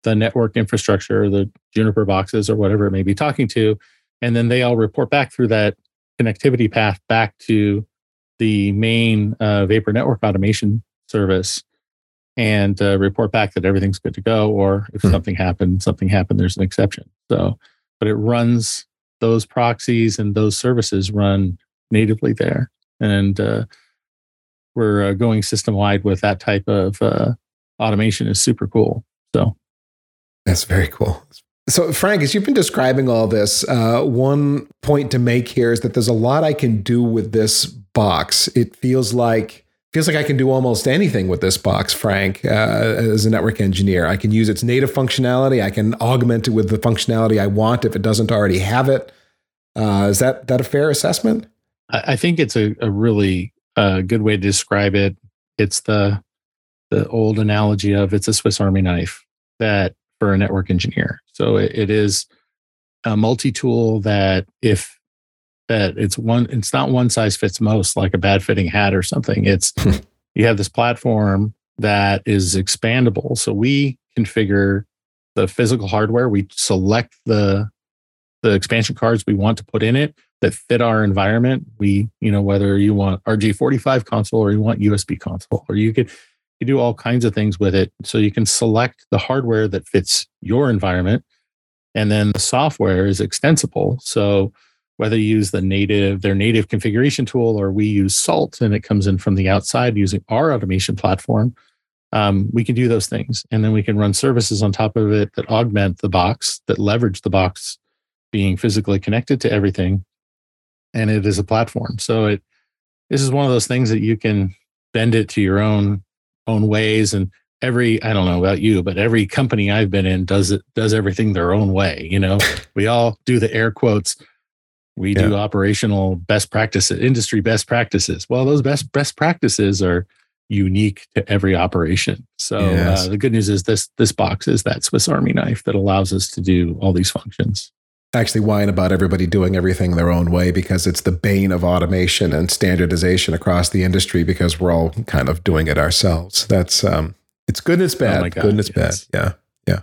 [0.03, 3.77] the network infrastructure, the Juniper boxes, or whatever it may be talking to,
[4.21, 5.75] and then they all report back through that
[6.19, 7.85] connectivity path back to
[8.39, 11.63] the main uh, Vapor Network automation service
[12.35, 14.49] and uh, report back that everything's good to go.
[14.51, 15.11] Or if mm-hmm.
[15.11, 17.09] something happened, something happened, there's an exception.
[17.31, 17.57] So,
[17.99, 18.85] but it runs
[19.19, 21.57] those proxies and those services run
[21.91, 22.71] natively there.
[22.99, 23.65] And uh,
[24.75, 27.33] we're uh, going system wide with that type of uh,
[27.79, 29.03] automation is super cool.
[29.35, 29.55] So
[30.45, 31.25] that's very cool.
[31.69, 35.79] So, Frank, as you've been describing all this, uh, one point to make here is
[35.79, 38.49] that there's a lot I can do with this box.
[38.49, 42.47] It feels like feels like I can do almost anything with this box, Frank, uh,
[42.49, 44.07] as a network engineer.
[44.07, 45.63] I can use its native functionality.
[45.63, 49.11] I can augment it with the functionality I want if it doesn't already have it.
[49.75, 51.47] Uh, is that that a fair assessment?
[51.89, 55.17] I think it's a, a really uh, good way to describe it.
[55.57, 56.23] It's the
[56.89, 59.25] the old analogy of it's a Swiss Army knife
[59.59, 61.21] that for a network engineer.
[61.33, 62.27] So it, it is
[63.03, 64.99] a multi-tool that if
[65.67, 69.01] that it's one it's not one size fits most like a bad fitting hat or
[69.01, 69.73] something it's
[70.35, 74.83] you have this platform that is expandable so we configure
[75.35, 77.69] the physical hardware we select the
[78.43, 81.65] the expansion cards we want to put in it that fit our environment.
[81.79, 85.93] We you know whether you want RJ45 console or you want usb console or you
[85.93, 86.11] could
[86.59, 87.91] you do all kinds of things with it.
[88.03, 91.25] So you can select the hardware that fits your environment
[91.95, 93.97] and then the software is extensible.
[94.01, 94.53] So
[94.97, 98.81] whether you use the native their native configuration tool or we use salt and it
[98.81, 101.55] comes in from the outside using our automation platform
[102.13, 103.43] um, we can do those things.
[103.49, 106.77] And then we can run services on top of it that augment the box that
[106.77, 107.79] leverage the box
[108.33, 110.03] being physically connected to everything
[110.93, 111.99] and it is a platform.
[111.99, 112.41] So it
[113.09, 114.55] this is one of those things that you can
[114.91, 116.03] bend it to your own
[116.47, 117.31] own ways and
[117.61, 120.95] every I don't know about you, but every company I've been in does it does
[120.95, 122.07] everything their own way.
[122.09, 122.39] You know,
[122.75, 124.17] we all do the air quotes.
[124.95, 125.27] We yeah.
[125.27, 128.27] do operational best practices, industry best practices.
[128.29, 130.07] Well, those best best practices are
[130.49, 132.25] unique to every operation.
[132.37, 133.05] So uh, yes.
[133.05, 136.11] uh, the good news is this this box is that Swiss Army knife that allows
[136.11, 137.71] us to do all these functions.
[138.15, 142.31] Actually, whine about everybody doing everything their own way because it's the bane of automation
[142.31, 146.45] and standardization across the industry because we're all kind of doing it ourselves.
[146.45, 147.15] That's um,
[147.47, 148.19] it's good and it's bad.
[148.19, 149.05] Oh God, good and it's yes.
[149.05, 149.35] bad.
[149.67, 149.81] Yeah,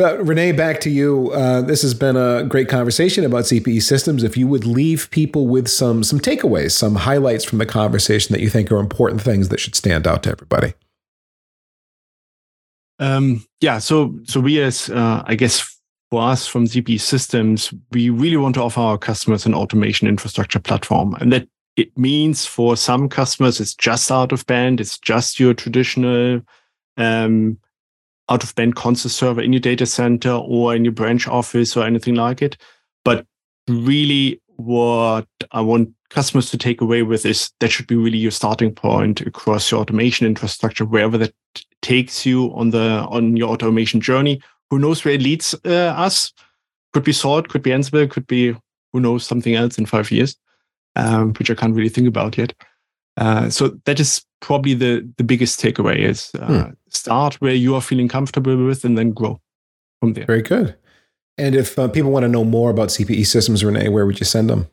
[0.00, 0.04] yeah.
[0.04, 1.30] Uh, Renee, back to you.
[1.32, 4.24] Uh, this has been a great conversation about ZPE systems.
[4.24, 8.40] If you would leave people with some some takeaways, some highlights from the conversation that
[8.40, 10.74] you think are important things that should stand out to everybody.
[12.98, 13.78] Um, yeah.
[13.78, 15.79] So so we as uh, I guess
[16.10, 20.58] for us from ZPE Systems, we really want to offer our customers an automation infrastructure
[20.58, 25.38] platform, and that it means for some customers it's just out of band it's just
[25.38, 26.42] your traditional
[26.96, 27.56] um,
[28.28, 31.86] out of band console server in your data center or in your branch office or
[31.86, 32.56] anything like it.
[33.04, 33.24] But
[33.68, 38.30] really what i want customers to take away with is that should be really your
[38.30, 41.32] starting point across your automation infrastructure wherever that
[41.82, 44.40] takes you on the on your automation journey
[44.70, 46.32] who knows where it leads uh, us
[46.92, 48.54] could be salt could be ansible could be
[48.92, 50.36] who knows something else in five years
[50.96, 52.54] um, which I can't really think about yet.
[53.16, 56.70] Uh, so that is probably the the biggest takeaway: is uh, hmm.
[56.88, 59.40] start where you are feeling comfortable with, and then grow
[60.00, 60.26] from there.
[60.26, 60.76] Very good.
[61.36, 64.26] And if uh, people want to know more about ZPE systems, Renee, where would you
[64.26, 64.68] send them?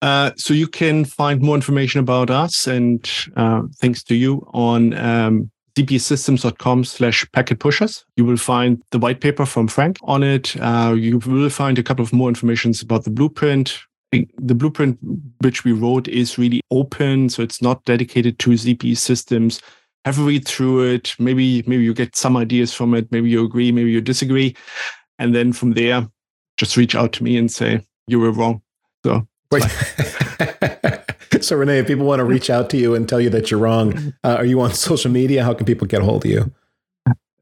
[0.00, 4.94] Uh, so you can find more information about us and uh, thanks to you on
[4.94, 8.04] um, zpesystems.com slash packet pushers.
[8.16, 10.54] You will find the white paper from Frank on it.
[10.60, 13.78] Uh, you will find a couple of more informations about the blueprint,
[14.10, 14.98] the blueprint
[15.40, 19.60] which we wrote is really open, so it's not dedicated to ZPE systems.
[20.04, 21.14] Have a read through it.
[21.18, 23.10] Maybe maybe you get some ideas from it.
[23.12, 23.72] Maybe you agree.
[23.72, 24.54] Maybe you disagree,
[25.18, 26.08] and then from there,
[26.58, 28.62] just reach out to me and say you were wrong.
[29.04, 29.26] So.
[31.32, 31.44] Wait.
[31.44, 33.60] so Renee, if people want to reach out to you and tell you that you're
[33.60, 35.44] wrong, uh, are you on social media?
[35.44, 36.52] How can people get a hold of you?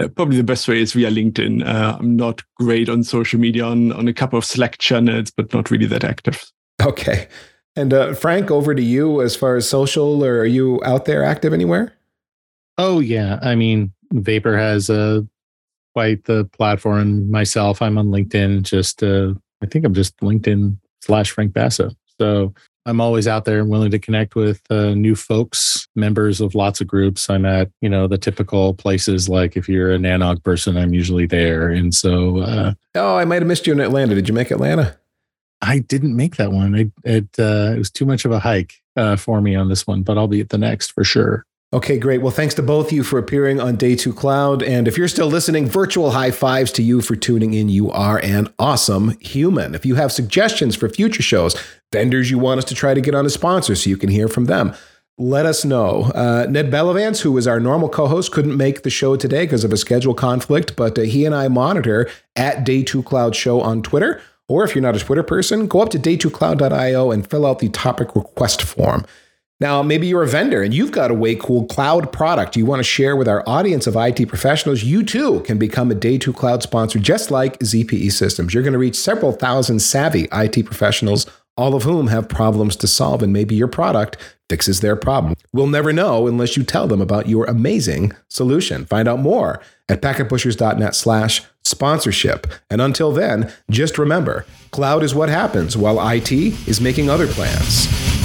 [0.01, 1.67] Uh, probably the best way is via LinkedIn.
[1.67, 5.53] Uh, I'm not great on social media on, on a couple of Slack channels, but
[5.53, 6.51] not really that active.
[6.81, 7.29] Okay.
[7.77, 11.23] And uh, Frank, over to you as far as social, or are you out there
[11.23, 11.93] active anywhere?
[12.79, 15.21] Oh yeah, I mean, Vapor has uh,
[15.95, 17.31] quite the platform.
[17.31, 18.63] Myself, I'm on LinkedIn.
[18.63, 21.91] Just uh, I think I'm just LinkedIn slash Frank Basso.
[22.19, 22.55] So
[22.87, 26.81] I'm always out there and willing to connect with uh, new folks, members of lots
[26.81, 27.29] of groups.
[27.29, 31.27] I'm at, you know, the typical places like if you're a Nanog person, I'm usually
[31.27, 31.69] there.
[31.69, 34.15] And so, uh, oh, I might have missed you in Atlanta.
[34.15, 34.97] Did you make Atlanta?
[35.63, 36.75] I didn't make that one.
[36.75, 39.87] It it, uh, it was too much of a hike uh, for me on this
[39.87, 41.45] one, but I'll be at the next for sure.
[41.73, 42.21] Okay, great.
[42.21, 44.61] Well, thanks to both of you for appearing on Day 2 Cloud.
[44.61, 47.69] And if you're still listening, virtual high fives to you for tuning in.
[47.69, 49.77] You are an awesome human.
[49.77, 51.55] If you have suggestions for future shows,
[51.93, 54.27] vendors you want us to try to get on as sponsors so you can hear
[54.27, 54.75] from them,
[55.17, 56.11] let us know.
[56.13, 59.63] Uh, Ned Bellavance, who is our normal co host, couldn't make the show today because
[59.63, 63.61] of a schedule conflict, but uh, he and I monitor at Day 2 Cloud Show
[63.61, 64.21] on Twitter.
[64.49, 67.69] Or if you're not a Twitter person, go up to day2cloud.io and fill out the
[67.69, 69.07] topic request form.
[69.61, 72.81] Now, maybe you're a vendor and you've got a way cool cloud product you want
[72.81, 74.83] to share with our audience of IT professionals.
[74.83, 78.55] You too can become a Day 2 Cloud sponsor just like ZPE Systems.
[78.55, 81.27] You're going to reach several thousand savvy IT professionals,
[81.59, 84.17] all of whom have problems to solve, and maybe your product
[84.49, 85.35] fixes their problem.
[85.53, 88.87] We'll never know unless you tell them about your amazing solution.
[88.87, 92.47] Find out more at packetpushers.net slash sponsorship.
[92.71, 98.20] And until then, just remember, cloud is what happens while IT is making other plans.